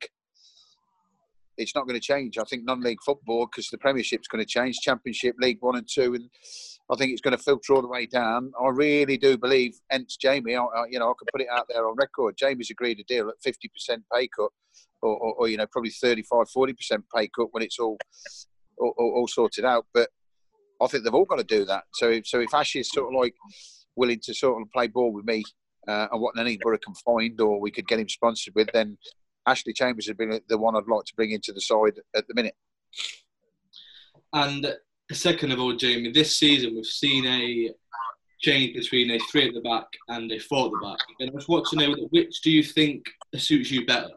it's 1.58 1.76
not 1.76 1.88
going 1.88 2.00
to 2.00 2.06
change. 2.06 2.38
I 2.38 2.44
think 2.44 2.64
non-league 2.66 3.02
football, 3.06 3.48
because 3.48 3.70
the 3.70 3.78
Premiership's 3.78 4.28
going 4.28 4.44
to 4.44 4.50
change, 4.50 4.78
Championship, 4.82 5.36
League 5.40 5.58
One 5.62 5.78
and 5.78 5.88
Two, 5.92 6.14
and 6.14 6.30
I 6.92 6.96
think 6.96 7.12
it's 7.12 7.22
going 7.22 7.36
to 7.36 7.44
filter 7.44 7.74
all 7.74 7.82
the 7.82 7.88
way 7.88 8.06
down. 8.06 8.52
I 8.60 8.70
really 8.70 9.18
do 9.18 9.38
believe, 9.38 9.74
hence 9.90 10.18
Jamie, 10.18 10.56
I, 10.56 10.64
I, 10.64 10.86
you 10.90 11.00
know, 11.00 11.10
I 11.10 11.14
can 11.20 11.28
put 11.32 11.42
it 11.42 11.50
out 11.52 11.68
there 11.70 11.88
on 11.88 11.96
record. 11.98 12.36
Jamie's 12.38 12.70
agreed 12.70 13.00
a 13.00 13.04
deal 13.04 13.30
at 13.30 13.36
50% 13.46 14.00
pay 14.14 14.28
cut, 14.28 14.52
or, 15.02 15.18
or, 15.18 15.34
or 15.36 15.48
you 15.48 15.58
know, 15.58 15.68
probably 15.72 15.92
35, 15.92 16.48
40% 16.56 16.76
pay 17.16 17.30
cut 17.36 17.48
when 17.52 17.64
it's 17.64 17.80
all 17.80 17.98
all, 18.80 18.94
all 18.98 19.28
sorted 19.28 19.66
out. 19.66 19.86
But 19.94 20.10
I 20.82 20.88
think 20.88 21.04
they've 21.04 21.14
all 21.14 21.26
got 21.26 21.38
to 21.38 21.44
do 21.44 21.66
that. 21.66 21.84
So, 21.94 22.22
so 22.24 22.40
if 22.40 22.54
Ash 22.54 22.76
is 22.76 22.90
sort 22.92 23.14
of 23.14 23.20
like 23.20 23.34
willing 23.96 24.20
to 24.24 24.34
sort 24.34 24.62
of 24.62 24.72
play 24.72 24.88
ball 24.88 25.12
with 25.12 25.26
me 25.26 25.44
uh, 25.88 26.08
and 26.12 26.22
what 26.22 26.36
Borough 26.36 26.78
can 26.78 26.94
find, 27.06 27.40
or 27.42 27.60
we 27.60 27.72
could 27.72 27.88
get 27.88 28.00
him 28.00 28.10
sponsored 28.10 28.54
with, 28.56 28.70
then 28.74 28.98
Ashley 29.48 29.74
Chambers 29.74 30.08
has 30.08 30.16
been 30.16 30.40
the 30.48 30.58
one 30.58 30.76
I'd 30.76 30.88
like 30.88 31.06
to 31.06 31.16
bring 31.16 31.32
into 31.32 31.54
the 31.54 31.62
side 31.62 32.00
at 32.16 32.28
the 32.28 32.34
minute. 32.36 32.56
And 34.34 34.76
second 35.12 35.52
of 35.52 35.60
all, 35.60 35.74
Jamie, 35.74 36.12
this 36.12 36.38
season 36.38 36.76
we've 36.76 36.86
seen 36.86 37.26
a 37.26 37.72
change 38.40 38.76
between 38.76 39.10
a 39.12 39.20
three 39.32 39.48
at 39.48 39.54
the 39.54 39.62
back 39.62 39.88
and 40.10 40.32
a 40.32 40.40
four 40.40 40.66
at 40.66 40.72
the 40.72 40.86
back. 40.86 41.00
And 41.20 41.30
I 41.30 41.34
was 41.34 41.48
watching 41.48 41.80
know 41.80 41.96
which 42.12 42.42
do 42.42 42.52
you 42.52 42.62
think 42.62 43.06
suits 43.36 43.72
you 43.72 43.86
better? 43.86 44.10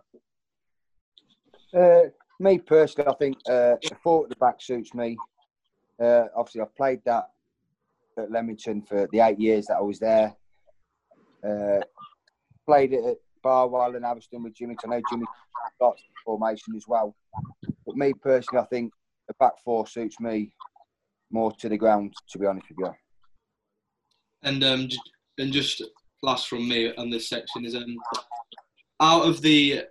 Uh, 1.73 2.11
me 2.41 2.59
personally, 2.59 3.09
I 3.09 3.15
think 3.15 3.37
uh, 3.49 3.77
the 3.83 3.97
four 4.03 4.25
at 4.25 4.31
the 4.31 4.37
back 4.37 4.61
suits 4.61 4.93
me. 4.95 5.17
Uh, 6.03 6.25
obviously, 6.37 6.63
I've 6.63 6.75
played 6.75 7.01
that 7.05 7.29
at 8.19 8.33
Leamington 8.33 8.83
for 8.83 9.07
the 9.13 9.21
eight 9.21 9.39
years 9.39 9.67
that 9.67 9.77
I 9.77 9.83
was 9.83 10.01
there. 10.01 10.35
Uh, 11.47 11.81
played 12.67 12.93
it 12.93 13.05
at 13.05 13.17
Barwell 13.43 13.97
and 13.97 14.05
Atherstone 14.05 14.45
with 14.45 14.55
Jimmy. 14.55 14.77
I 14.85 14.89
know 14.89 15.03
Jimmy 15.11 15.27
got 15.81 15.97
formation 16.25 16.77
as 16.77 16.85
well. 16.87 17.15
But 17.87 17.97
me 17.97 18.13
personally, 18.15 18.63
I 18.63 18.67
think 18.67 18.93
the 19.29 19.35
back 19.39 19.53
four 19.65 19.87
suits 19.87 20.21
me 20.21 20.53
more 21.31 21.53
to 21.53 21.69
the 21.69 21.77
ground. 21.77 22.15
To 22.31 22.39
be 22.39 22.47
honest 22.47 22.67
with 22.69 22.79
you. 22.79 22.95
And 24.43 24.65
um, 24.65 24.89
and 25.39 25.53
just 25.53 25.83
last 26.23 26.49
from 26.49 26.69
me 26.69 26.95
on 26.95 27.11
this 27.11 27.29
section 27.29 27.65
is 27.65 27.75
um, 27.75 27.97
out 29.01 29.27
of 29.27 29.41
the 29.41 29.85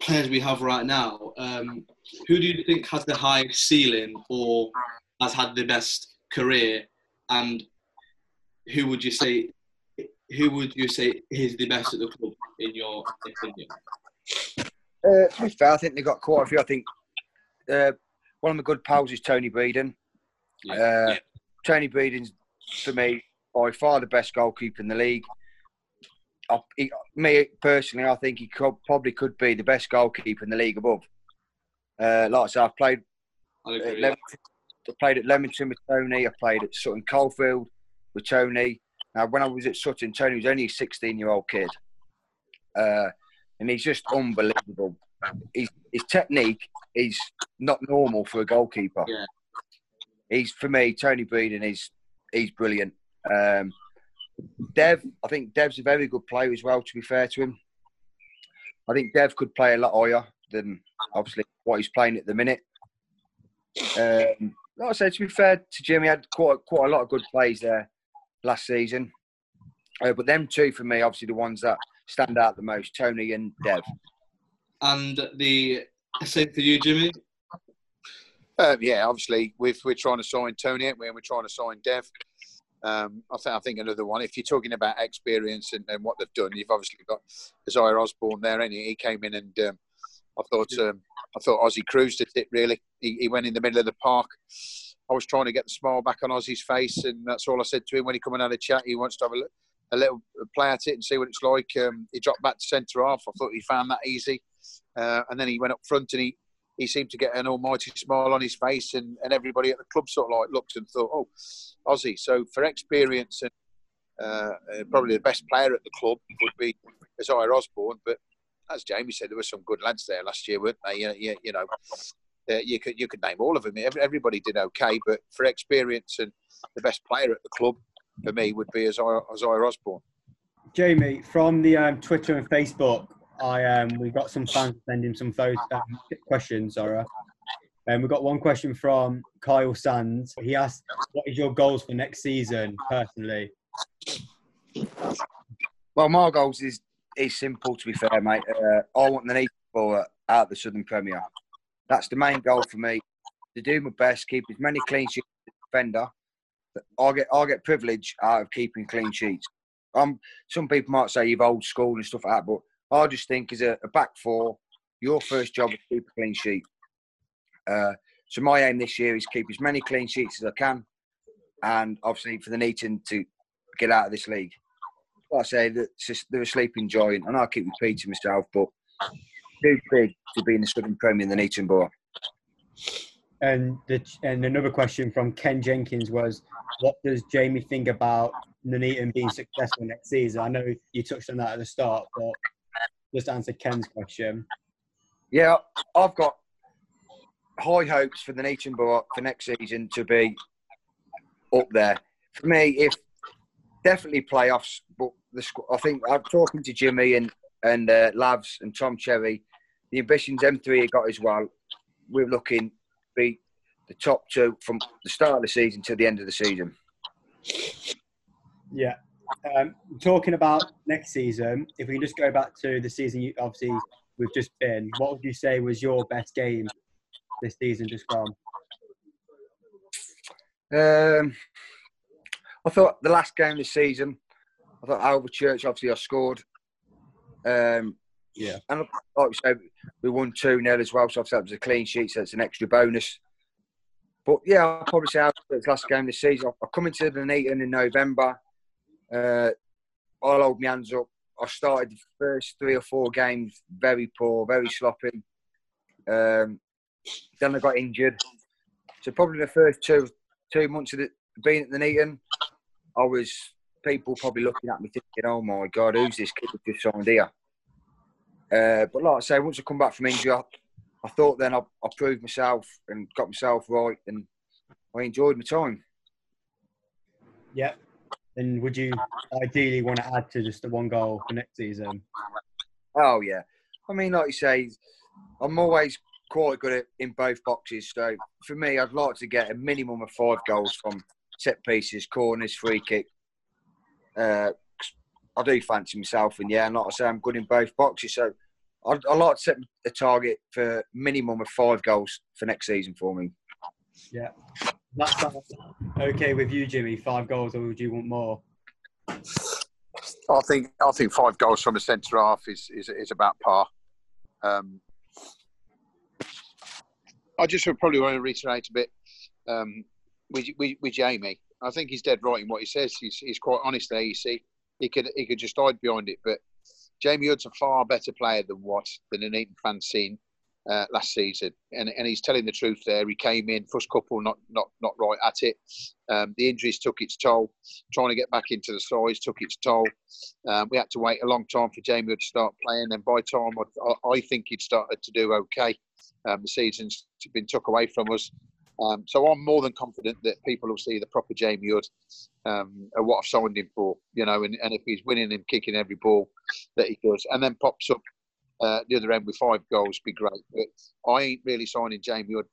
players 0.00 0.28
we 0.28 0.40
have 0.40 0.62
right 0.62 0.84
now, 0.84 1.32
um, 1.38 1.84
who 2.26 2.38
do 2.38 2.46
you 2.46 2.64
think 2.64 2.86
has 2.88 3.04
the 3.04 3.16
highest 3.16 3.68
ceiling 3.68 4.14
or 4.28 4.70
has 5.20 5.32
had 5.32 5.54
the 5.54 5.64
best 5.64 6.16
career, 6.32 6.84
and 7.30 7.62
who 8.74 8.86
would 8.88 9.02
you 9.04 9.10
say 9.10 9.48
who 10.36 10.50
would 10.50 10.74
you 10.76 10.88
say 10.88 11.22
is 11.30 11.56
the 11.56 11.68
best 11.68 11.94
at 11.94 12.00
the 12.00 12.08
club 12.08 12.32
in 12.58 12.74
your 12.74 13.04
opinion? 13.26 13.68
Uh, 15.04 15.28
to 15.28 15.42
be 15.42 15.48
fair, 15.50 15.72
I 15.72 15.76
think 15.76 15.94
they've 15.94 16.04
got 16.04 16.20
quite 16.20 16.44
a 16.44 16.46
few. 16.46 16.58
I 16.58 16.64
think 16.64 16.84
uh, 17.70 17.92
one 18.40 18.52
of 18.52 18.56
my 18.56 18.62
good 18.62 18.84
pals 18.84 19.12
is 19.12 19.20
Tony 19.20 19.50
Breeden. 19.50 19.94
Yeah. 20.64 20.74
Uh, 20.74 21.10
yeah. 21.10 21.18
Tony 21.64 21.88
Breeden's 21.88 22.32
for 22.82 22.92
me 22.92 23.22
by 23.54 23.70
far 23.72 24.00
the 24.00 24.06
best 24.06 24.34
goalkeeper 24.34 24.82
in 24.82 24.88
the 24.88 24.94
league. 24.94 25.24
I, 26.50 26.58
he, 26.76 26.90
me 27.14 27.46
personally, 27.60 28.08
I 28.08 28.16
think 28.16 28.38
he 28.38 28.48
could, 28.48 28.74
probably 28.84 29.12
could 29.12 29.36
be 29.38 29.54
the 29.54 29.64
best 29.64 29.90
goalkeeper 29.90 30.44
in 30.44 30.50
the 30.50 30.56
league 30.56 30.78
above. 30.78 31.00
Uh, 32.00 32.28
like 32.30 32.44
I 32.44 32.46
said, 32.46 32.64
I've 32.64 32.76
played. 32.76 33.00
I 33.64 34.92
played 34.98 35.18
at 35.18 35.26
Leamington 35.26 35.68
with 35.68 35.78
Tony. 35.88 36.26
I 36.26 36.30
played 36.40 36.64
at 36.64 36.74
Sutton 36.74 37.04
Coldfield 37.08 37.68
with 38.14 38.26
Tony. 38.26 38.80
Now, 39.14 39.26
when 39.26 39.42
I 39.42 39.46
was 39.46 39.66
at 39.66 39.76
Sutton, 39.76 40.12
Tony 40.12 40.36
was 40.36 40.46
only 40.46 40.64
a 40.64 40.68
16 40.68 41.18
year 41.18 41.28
old 41.28 41.48
kid. 41.48 41.68
Uh, 42.76 43.08
and 43.60 43.68
he's 43.68 43.82
just 43.82 44.04
unbelievable. 44.12 44.96
His, 45.54 45.68
his 45.92 46.02
technique 46.04 46.60
is 46.94 47.18
not 47.60 47.78
normal 47.88 48.24
for 48.24 48.40
a 48.40 48.46
goalkeeper. 48.46 49.04
Yeah. 49.06 49.26
He's, 50.30 50.52
for 50.52 50.68
me, 50.68 50.94
Tony 50.94 51.24
Breeden 51.24 51.62
is 51.62 51.90
he's 52.32 52.50
brilliant. 52.52 52.94
Um, 53.30 53.72
Dev, 54.74 55.02
I 55.22 55.28
think 55.28 55.52
Dev's 55.52 55.78
a 55.78 55.82
very 55.82 56.08
good 56.08 56.26
player 56.26 56.52
as 56.52 56.64
well, 56.64 56.82
to 56.82 56.94
be 56.94 57.02
fair 57.02 57.28
to 57.28 57.42
him. 57.42 57.58
I 58.88 58.94
think 58.94 59.12
Dev 59.12 59.36
could 59.36 59.54
play 59.54 59.74
a 59.74 59.78
lot 59.78 59.94
higher 59.94 60.24
than 60.50 60.80
obviously 61.14 61.44
what 61.64 61.76
he's 61.76 61.90
playing 61.90 62.16
at 62.16 62.26
the 62.26 62.34
minute. 62.34 62.60
Um, 63.98 64.54
like 64.78 64.88
I 64.88 64.92
said, 64.92 65.12
to 65.12 65.26
be 65.26 65.28
fair 65.28 65.58
to 65.58 65.82
Jimmy, 65.82 66.08
had 66.08 66.28
quite 66.30 66.58
quite 66.66 66.86
a 66.86 66.90
lot 66.90 67.02
of 67.02 67.10
good 67.10 67.22
plays 67.30 67.60
there 67.60 67.88
last 68.44 68.66
season. 68.66 69.10
Uh, 70.02 70.12
but 70.12 70.26
them 70.26 70.46
two, 70.46 70.72
for 70.72 70.84
me, 70.84 71.02
obviously 71.02 71.26
the 71.26 71.34
ones 71.34 71.60
that 71.60 71.78
stand 72.06 72.38
out 72.38 72.56
the 72.56 72.62
most, 72.62 72.96
Tony 72.96 73.32
and 73.32 73.52
Dev. 73.62 73.82
And 74.80 75.20
the 75.36 75.84
same 76.24 76.52
for 76.52 76.60
you, 76.60 76.80
Jimmy. 76.80 77.12
Um, 78.58 78.78
yeah, 78.80 79.06
obviously 79.06 79.54
we're, 79.58 79.74
we're 79.84 79.94
trying 79.94 80.18
to 80.18 80.24
sign 80.24 80.54
Tony, 80.60 80.88
and 80.88 80.98
we're 80.98 81.20
trying 81.24 81.44
to 81.44 81.48
sign 81.48 81.76
Dev. 81.84 82.04
Um, 82.84 83.22
I 83.30 83.36
think 83.36 83.54
I 83.54 83.60
think 83.60 83.78
another 83.78 84.04
one. 84.04 84.22
If 84.22 84.36
you're 84.36 84.44
talking 84.44 84.72
about 84.72 84.96
experience 84.98 85.72
and, 85.72 85.84
and 85.88 86.02
what 86.02 86.16
they've 86.18 86.34
done, 86.34 86.50
you've 86.54 86.70
obviously 86.70 86.98
got 87.08 87.20
Isaiah 87.68 87.96
Osborne 87.96 88.40
there, 88.40 88.60
and 88.60 88.72
he, 88.72 88.84
he 88.86 88.94
came 88.96 89.22
in 89.22 89.34
and 89.34 89.58
um, 89.60 89.78
I 90.38 90.42
thought 90.50 90.72
um, 90.78 91.00
I 91.36 91.40
thought 91.40 91.62
Ozzy 91.62 91.84
cruised 91.86 92.20
at 92.20 92.28
it. 92.34 92.48
Really, 92.50 92.82
he, 93.00 93.16
he, 93.20 93.28
went 93.28 93.46
in 93.46 93.54
the 93.54 93.60
middle 93.60 93.78
of 93.78 93.86
the 93.86 93.94
park. 93.94 94.26
I 95.12 95.14
was 95.14 95.26
trying 95.26 95.44
to 95.44 95.52
get 95.52 95.64
the 95.64 95.70
smile 95.70 96.00
back 96.00 96.18
on 96.22 96.30
Ozzy's 96.30 96.62
face, 96.62 97.04
and 97.04 97.22
that's 97.26 97.46
all 97.46 97.60
I 97.60 97.64
said 97.64 97.86
to 97.86 97.98
him 97.98 98.06
when 98.06 98.14
he 98.14 98.20
come 98.20 98.32
and 98.32 98.42
had 98.42 98.52
a 98.52 98.56
chat. 98.56 98.82
He 98.86 98.96
wants 98.96 99.16
to 99.18 99.26
have 99.26 99.32
a, 99.32 99.94
a 99.94 99.98
little 99.98 100.22
play 100.54 100.70
at 100.70 100.86
it 100.86 100.94
and 100.94 101.04
see 101.04 101.18
what 101.18 101.28
it's 101.28 101.42
like. 101.42 101.70
Um, 101.78 102.08
he 102.12 102.20
dropped 102.20 102.40
back 102.42 102.58
to 102.58 102.66
centre 102.66 103.04
half. 103.04 103.22
I 103.28 103.32
thought 103.38 103.52
he 103.52 103.60
found 103.60 103.90
that 103.90 104.06
easy, 104.06 104.42
uh, 104.96 105.22
and 105.28 105.38
then 105.38 105.48
he 105.48 105.60
went 105.60 105.74
up 105.74 105.80
front 105.86 106.12
and 106.14 106.22
he 106.22 106.36
he 106.78 106.86
seemed 106.86 107.10
to 107.10 107.18
get 107.18 107.36
an 107.36 107.46
almighty 107.46 107.92
smile 107.94 108.32
on 108.32 108.40
his 108.40 108.54
face, 108.54 108.94
and, 108.94 109.18
and 109.22 109.32
everybody 109.32 109.70
at 109.70 109.78
the 109.78 109.84
club 109.92 110.08
sort 110.08 110.32
of 110.32 110.38
like 110.38 110.48
looked 110.50 110.76
and 110.76 110.88
thought, 110.88 111.10
oh, 111.12 111.28
Ozzy. 111.86 112.18
So 112.18 112.46
for 112.54 112.64
experience 112.64 113.42
and 113.42 113.50
uh, 114.22 114.52
uh, 114.74 114.84
probably 114.90 115.14
the 115.14 115.20
best 115.20 115.46
player 115.48 115.74
at 115.74 115.84
the 115.84 115.90
club 115.98 116.18
would 116.40 116.52
be 116.58 116.74
Isaiah 117.20 117.52
Osborne. 117.54 117.98
But 118.06 118.18
as 118.70 118.84
Jamie 118.84 119.12
said, 119.12 119.30
there 119.30 119.36
were 119.36 119.42
some 119.42 119.62
good 119.66 119.82
lads 119.82 120.06
there 120.06 120.24
last 120.24 120.48
year, 120.48 120.60
weren't 120.60 120.78
they? 120.86 121.00
You, 121.00 121.36
you 121.42 121.52
know, 121.52 121.66
uh, 122.50 122.58
you 122.64 122.80
could 122.80 122.98
you 122.98 123.08
could 123.08 123.22
name 123.22 123.36
all 123.38 123.56
of 123.56 123.62
them. 123.62 123.74
Everybody 124.00 124.40
did 124.40 124.56
okay, 124.56 124.98
but 125.06 125.20
for 125.30 125.44
experience 125.44 126.16
and 126.18 126.32
the 126.74 126.82
best 126.82 127.04
player 127.04 127.30
at 127.32 127.42
the 127.42 127.48
club 127.56 127.76
for 128.22 128.32
me 128.32 128.52
would 128.52 128.68
be 128.72 128.88
Isaiah, 128.88 129.20
Isaiah 129.32 129.64
Osborne. 129.64 130.00
Jamie, 130.74 131.22
from 131.22 131.62
the 131.62 131.76
um, 131.76 132.00
Twitter 132.00 132.38
and 132.38 132.48
Facebook, 132.48 133.08
I 133.42 133.64
um, 133.64 133.88
we 133.98 134.10
got 134.10 134.30
some 134.30 134.46
fans 134.46 134.76
sending 134.88 135.14
some 135.14 135.32
photos, 135.32 135.58
um, 135.72 135.82
questions. 136.26 136.74
Sorry, 136.74 137.04
and 137.86 137.96
um, 137.96 138.02
we 138.02 138.08
got 138.08 138.22
one 138.22 138.38
question 138.38 138.74
from 138.74 139.22
Kyle 139.40 139.74
Sands. 139.74 140.34
He 140.40 140.54
asked, 140.54 140.82
"What 141.12 141.24
is 141.26 141.36
your 141.36 141.52
goals 141.52 141.82
for 141.82 141.94
next 141.94 142.22
season, 142.22 142.76
personally?" 142.88 143.50
Well, 145.94 146.08
my 146.08 146.30
goals 146.30 146.62
is 146.62 146.80
is 147.16 147.38
simple. 147.38 147.76
To 147.76 147.86
be 147.86 147.92
fair, 147.92 148.20
mate, 148.20 148.42
uh, 148.48 148.98
I 148.98 149.10
want 149.10 149.26
the 149.26 149.34
need 149.34 149.48
for 149.72 150.06
out 150.28 150.44
of 150.44 150.48
the 150.48 150.56
Southern 150.56 150.84
Premier. 150.84 151.22
That's 151.92 152.08
the 152.08 152.16
main 152.16 152.40
goal 152.40 152.62
for 152.70 152.78
me. 152.78 153.00
To 153.54 153.60
do 153.60 153.78
my 153.82 153.90
best, 153.98 154.26
keep 154.26 154.44
as 154.50 154.56
many 154.58 154.80
clean 154.88 155.06
sheets 155.10 155.26
as 155.46 155.52
defender. 155.70 156.06
I 156.98 157.12
get 157.12 157.26
I 157.30 157.44
get 157.44 157.64
privilege 157.64 158.16
out 158.22 158.40
of 158.40 158.50
keeping 158.50 158.86
clean 158.86 159.12
sheets. 159.12 159.46
Um, 159.94 160.18
some 160.48 160.68
people 160.68 160.90
might 160.90 161.10
say 161.10 161.26
you've 161.26 161.42
old 161.42 161.62
school 161.62 161.96
and 161.96 162.06
stuff 162.06 162.24
like 162.24 162.32
that, 162.32 162.46
but 162.46 162.96
I 162.96 163.06
just 163.08 163.28
think 163.28 163.52
as 163.52 163.60
a, 163.60 163.76
a 163.84 163.88
back 163.88 164.16
four, 164.16 164.56
your 165.02 165.20
first 165.20 165.54
job 165.54 165.70
is 165.70 165.80
keep 165.90 166.06
a 166.08 166.12
clean 166.18 166.32
sheet. 166.32 166.62
Uh, 167.70 167.92
so 168.30 168.40
my 168.40 168.64
aim 168.64 168.78
this 168.78 168.98
year 168.98 169.14
is 169.14 169.26
keep 169.26 169.44
as 169.50 169.60
many 169.60 169.82
clean 169.82 170.06
sheets 170.06 170.42
as 170.42 170.46
I 170.46 170.52
can, 170.56 170.86
and 171.62 171.98
obviously 172.04 172.38
for 172.38 172.48
the 172.48 172.56
Neaton 172.56 173.04
to 173.10 173.22
get 173.78 173.90
out 173.90 174.06
of 174.06 174.12
this 174.12 174.28
league. 174.28 174.52
Like 175.30 175.40
I 175.40 175.44
say, 175.44 175.68
that 175.68 175.88
they're 176.30 176.40
a 176.40 176.46
sleeping 176.46 176.88
giant, 176.88 177.24
and 177.26 177.36
I 177.36 177.44
keep 177.48 177.66
repeating 177.66 178.12
myself, 178.12 178.46
but 178.54 178.68
too 179.62 179.78
big 179.90 180.14
to 180.36 180.42
be 180.44 180.54
in 180.54 180.60
the 180.60 180.66
Southern 180.66 180.96
Premier 180.96 181.26
than 181.26 181.38
the 181.38 181.62
Borough. 181.62 181.90
And 183.40 183.76
the, 183.88 184.00
and 184.22 184.44
another 184.44 184.70
question 184.70 185.10
from 185.10 185.32
Ken 185.32 185.60
Jenkins 185.60 186.10
was, 186.10 186.42
what 186.80 186.94
does 187.04 187.22
Jamie 187.30 187.66
think 187.68 187.88
about 187.88 188.32
Nuneaton 188.64 189.12
being 189.12 189.30
successful 189.30 189.86
next 189.86 190.08
season? 190.08 190.40
I 190.40 190.48
know 190.48 190.64
you 190.92 191.02
touched 191.02 191.30
on 191.30 191.38
that 191.38 191.52
at 191.52 191.58
the 191.58 191.66
start, 191.66 192.06
but 192.16 192.32
just 193.14 193.28
answer 193.28 193.52
Ken's 193.52 193.88
question. 193.88 194.46
Yeah, 195.30 195.56
I've 195.94 196.14
got 196.14 196.36
high 197.58 197.84
hopes 197.84 198.22
for 198.22 198.32
the 198.32 198.42
Neaton 198.42 198.72
Borough 198.72 199.06
for 199.14 199.20
next 199.22 199.46
season 199.46 199.88
to 199.94 200.04
be 200.04 200.36
up 201.52 201.68
there. 201.72 201.98
For 202.34 202.46
me, 202.46 202.68
if 202.78 202.94
definitely 203.84 204.22
playoffs, 204.22 204.80
but 204.98 205.10
the, 205.32 205.44
I 205.70 205.76
think 205.78 206.02
I'm 206.08 206.22
talking 206.24 206.62
to 206.62 206.72
Jimmy 206.72 207.14
and 207.14 207.30
and 207.64 207.88
uh, 207.90 208.10
Lavs 208.12 208.56
and 208.60 208.76
Tom 208.76 208.96
Cherry. 208.96 209.42
The 209.92 209.98
ambitions 209.98 210.42
M3 210.42 210.80
have 210.80 210.90
got 210.90 211.08
as 211.08 211.20
well. 211.20 211.46
We're 212.10 212.26
looking 212.26 212.70
to 212.70 212.74
be 213.14 213.40
the 213.88 213.94
top 213.94 214.24
two 214.30 214.56
from 214.62 214.78
the 215.04 215.10
start 215.10 215.36
of 215.36 215.42
the 215.42 215.48
season 215.48 215.82
to 215.82 215.94
the 215.94 216.06
end 216.06 216.18
of 216.18 216.26
the 216.26 216.32
season. 216.32 216.74
Yeah. 218.72 218.94
Um, 219.54 219.74
talking 220.00 220.34
about 220.34 220.64
next 220.86 221.12
season, 221.12 221.66
if 221.78 221.88
we 221.88 221.94
can 221.94 222.02
just 222.02 222.16
go 222.16 222.30
back 222.30 222.52
to 222.62 222.80
the 222.80 222.88
season, 222.88 223.20
you, 223.20 223.34
obviously 223.38 223.76
we've 224.18 224.32
just 224.34 224.50
been. 224.60 224.90
What 224.96 225.12
would 225.12 225.24
you 225.24 225.34
say 225.34 225.60
was 225.60 225.82
your 225.82 226.04
best 226.06 226.34
game 226.34 226.68
this 227.42 227.56
season 227.60 227.86
just 227.86 228.06
gone? 228.06 228.34
Um, 230.72 231.36
I 232.64 232.70
thought 232.70 233.02
the 233.02 233.10
last 233.10 233.36
game 233.36 233.58
this 233.58 233.72
season, 233.72 234.16
I 234.82 234.86
thought 234.86 235.00
Alvechurch 235.00 235.66
obviously 235.66 235.90
I 235.90 235.94
scored. 235.94 236.42
Um, 237.44 237.96
yeah, 238.34 238.58
and 238.68 238.86
like 239.16 239.28
we 239.28 239.34
said, 239.44 239.58
we 240.02 240.10
won 240.10 240.32
two 240.36 240.60
0 240.62 240.80
as 240.80 240.92
well, 240.92 241.08
so 241.08 241.22
that 241.30 241.42
was 241.42 241.52
a 241.52 241.58
clean 241.58 241.84
sheet, 241.84 242.10
so 242.10 242.22
it's 242.22 242.34
an 242.34 242.40
extra 242.40 242.66
bonus. 242.66 243.18
but 244.24 244.38
yeah, 244.46 244.64
I'll 244.64 244.84
probably 244.84 245.08
say 245.08 245.20
Alfred's 245.20 245.66
last 245.66 245.88
game 245.88 246.06
this 246.06 246.20
season. 246.20 246.52
I'll 246.62 246.68
come 246.70 246.86
into 246.86 247.10
the 247.10 247.20
Nuneaton 247.20 247.62
in 247.62 247.70
November. 247.70 248.38
Uh, 249.12 249.50
I'll 250.22 250.42
hold 250.42 250.60
my 250.60 250.70
hands 250.70 250.92
up. 250.92 251.06
I 251.40 251.46
started 251.46 251.90
the 251.90 251.96
first 252.18 252.56
three 252.58 252.74
or 252.74 252.80
four 252.80 253.10
games 253.10 253.62
very 253.78 254.10
poor, 254.16 254.46
very 254.46 254.68
sloppy. 254.68 255.22
Um, 256.08 256.60
then 257.40 257.56
I 257.56 257.58
got 257.58 257.76
injured. 257.76 258.16
So 259.02 259.10
probably 259.10 259.40
the 259.40 259.48
first 259.48 259.82
two 259.82 260.08
two 260.52 260.68
months 260.68 260.92
of 260.92 261.00
the, 261.00 261.08
being 261.44 261.62
at 261.62 261.70
the 261.70 261.78
Nuneaton, 261.78 262.18
I 262.96 263.04
was 263.04 263.32
people 263.84 264.14
probably 264.16 264.44
looking 264.44 264.70
at 264.70 264.80
me 264.80 264.88
thinking, 264.88 265.24
"Oh 265.24 265.42
my 265.42 265.66
God, 265.68 265.96
who's 265.96 266.16
this 266.16 266.32
kid 266.32 266.50
who 266.52 266.72
just 266.72 266.82
signed 266.82 267.06
here?" 267.06 267.30
Uh, 268.52 268.86
but 268.92 269.02
like 269.02 269.16
I 269.16 269.20
say, 269.20 269.38
once 269.38 269.58
I 269.58 269.62
come 269.62 269.78
back 269.78 269.94
from 269.94 270.06
injury, 270.06 270.32
I, 270.32 270.42
I 271.04 271.08
thought 271.08 271.38
then 271.38 271.54
I, 271.54 271.58
I 271.58 271.88
proved 271.96 272.22
myself 272.22 272.66
and 272.88 273.08
got 273.16 273.28
myself 273.28 273.64
right, 273.68 273.96
and 274.06 274.24
I 274.96 275.02
enjoyed 275.02 275.36
my 275.36 275.42
time. 275.42 275.82
Yeah. 277.54 277.72
And 278.36 278.62
would 278.62 278.76
you 278.76 278.92
ideally 279.42 279.82
want 279.82 279.98
to 279.98 280.14
add 280.14 280.30
to 280.30 280.42
just 280.42 280.62
the 280.62 280.68
one 280.68 280.88
goal 280.88 281.22
for 281.28 281.34
next 281.34 281.56
season? 281.56 282.02
Oh 282.94 283.20
yeah, 283.20 283.42
I 283.88 283.92
mean, 283.92 284.12
like 284.12 284.26
you 284.26 284.32
say, 284.32 284.70
I'm 285.40 285.58
always 285.58 285.98
quite 286.30 286.58
good 286.58 286.72
at 286.72 286.86
in 286.98 287.10
both 287.10 287.44
boxes. 287.44 287.92
So 287.94 288.16
for 288.46 288.56
me, 288.56 288.78
I'd 288.78 288.92
like 288.92 289.16
to 289.16 289.26
get 289.26 289.50
a 289.50 289.54
minimum 289.54 290.00
of 290.00 290.10
five 290.10 290.38
goals 290.48 290.74
from 290.74 291.04
set 291.38 291.62
pieces, 291.64 292.06
corners, 292.06 292.54
free 292.54 292.80
kick. 292.80 293.06
Uh, 294.16 294.52
I 295.36 295.42
do 295.42 295.60
fancy 295.60 295.98
myself, 295.98 296.38
and 296.38 296.50
yeah, 296.50 296.66
and 296.66 296.74
like 296.74 296.86
I 296.86 296.90
say, 296.90 297.04
I'm 297.06 297.20
good 297.20 297.36
in 297.36 297.44
both 297.44 297.76
boxes. 297.76 298.14
So 298.14 298.32
I'd, 298.86 299.00
I'd 299.08 299.16
like 299.16 299.36
to 299.36 299.42
set 299.42 299.56
a 299.86 299.90
target 299.90 300.38
for 300.50 300.84
minimum 300.94 301.40
of 301.40 301.48
five 301.48 301.82
goals 301.82 302.20
for 302.34 302.46
next 302.46 302.66
season 302.66 302.94
for 302.94 303.14
me. 303.14 303.30
Yeah. 304.12 304.28
That's 304.96 305.24
okay 306.00 306.34
with 306.34 306.50
you, 306.50 306.66
Jimmy. 306.66 306.96
Five 306.96 307.28
goals, 307.28 307.54
or 307.54 307.60
would 307.60 307.80
you 307.80 307.92
want 307.92 308.06
more? 308.06 308.42
I 309.08 310.40
think 310.46 310.68
I 310.86 310.90
think 310.92 311.12
five 311.12 311.38
goals 311.38 311.62
from 311.62 311.76
a 311.76 311.80
centre 311.80 312.18
half 312.18 312.42
is, 312.46 312.68
is 312.74 312.88
is 312.88 313.10
about 313.10 313.38
par. 313.40 313.66
Um, 314.42 314.80
I 317.38 317.46
just 317.46 317.66
would 317.66 317.78
probably 317.78 318.00
want 318.00 318.16
to 318.16 318.20
reiterate 318.20 318.68
a 318.68 318.72
bit 318.72 318.90
um, 319.48 319.84
with, 320.30 320.46
with, 320.58 320.76
with 320.80 320.92
Jamie. 320.92 321.40
I 321.62 321.70
think 321.70 321.90
he's 321.90 322.02
dead 322.02 322.20
right 322.22 322.42
in 322.42 322.48
what 322.48 322.60
he 322.60 322.66
says. 322.66 322.94
He's, 323.00 323.16
he's 323.16 323.38
quite 323.38 323.60
honest 323.64 323.88
there. 323.90 324.00
You 324.00 324.14
see, 324.14 324.42
he 324.78 324.88
could 324.88 325.08
he 325.16 325.26
could 325.26 325.38
just 325.38 325.56
hide 325.58 325.80
behind 325.80 326.08
it, 326.08 326.18
but 326.24 326.38
Jamie 327.02 327.26
Hood's 327.26 327.46
a 327.46 327.50
far 327.50 327.84
better 327.84 328.12
player 328.12 328.44
than 328.46 328.58
what 328.62 328.86
the 329.10 329.18
Nuneaton 329.18 329.56
fans 329.60 329.86
seen 329.86 330.18
uh, 330.70 330.86
last 330.92 331.12
season, 331.12 331.50
and, 331.72 331.88
and 331.88 332.06
he's 332.06 332.20
telling 332.20 332.44
the 332.44 332.52
truth 332.52 332.80
there. 332.86 333.06
He 333.08 333.16
came 333.16 333.48
in 333.48 333.66
first 333.66 333.90
couple 333.90 334.20
not 334.20 334.38
not 334.48 334.68
not 334.80 334.92
right 334.98 335.18
at 335.26 335.42
it. 335.42 335.56
Um, 336.08 336.34
the 336.36 336.48
injuries 336.48 336.78
took 336.78 337.00
its 337.00 337.16
toll. 337.16 337.52
Trying 337.92 338.10
to 338.10 338.14
get 338.14 338.30
back 338.30 338.44
into 338.50 338.72
the 338.72 338.80
size 338.80 339.18
took 339.18 339.38
its 339.40 339.56
toll. 339.56 339.86
Um, 340.48 340.68
we 340.70 340.76
had 340.76 340.90
to 340.90 341.00
wait 341.00 341.22
a 341.24 341.26
long 341.26 341.44
time 341.46 341.70
for 341.70 341.80
Jamie 341.80 342.12
Hood 342.12 342.20
to 342.20 342.26
start 342.26 342.54
playing, 342.64 342.88
and 342.90 343.04
by 343.04 343.20
time 343.22 343.50
I, 343.58 344.08
I 344.08 344.20
think 344.20 344.46
he'd 344.48 344.62
started 344.62 345.02
to 345.02 345.10
do 345.10 345.32
okay. 345.32 345.76
Um, 346.28 346.42
the 346.42 346.48
season's 346.48 347.06
been 347.34 347.46
took 347.48 347.66
away 347.66 347.88
from 347.88 348.10
us. 348.12 348.30
Um, 348.82 349.04
so 349.06 349.26
I'm 349.28 349.44
more 349.44 349.62
than 349.62 349.72
confident 349.72 350.18
that 350.24 350.42
people 350.44 350.68
will 350.68 350.78
see 350.78 350.98
the 350.98 351.06
proper 351.06 351.34
Jamie 351.34 351.70
Hood 351.70 351.86
um, 352.46 352.90
and 352.94 353.06
what 353.06 353.18
I've 353.18 353.26
signed 353.26 353.56
him 353.56 353.68
for, 353.74 353.96
you 354.14 354.26
know, 354.26 354.44
and, 354.44 354.56
and 354.62 354.72
if 354.72 354.82
he's 354.84 355.02
winning 355.04 355.32
and 355.32 355.46
kicking 355.46 355.76
every 355.76 355.96
ball 356.02 356.28
that 356.76 356.88
he 356.88 356.98
does, 357.04 357.24
and 357.30 357.42
then 357.42 357.56
pops 357.60 357.90
up 357.90 358.00
uh, 358.60 358.80
the 358.88 358.96
other 358.96 359.12
end 359.12 359.26
with 359.26 359.36
five 359.36 359.60
goals 359.70 360.00
be 360.04 360.12
great. 360.12 360.42
But 360.52 361.12
I 361.12 361.22
ain't 361.22 361.40
really 361.44 361.66
signing 361.66 362.00
Jamie 362.02 362.34
Hood 362.34 362.46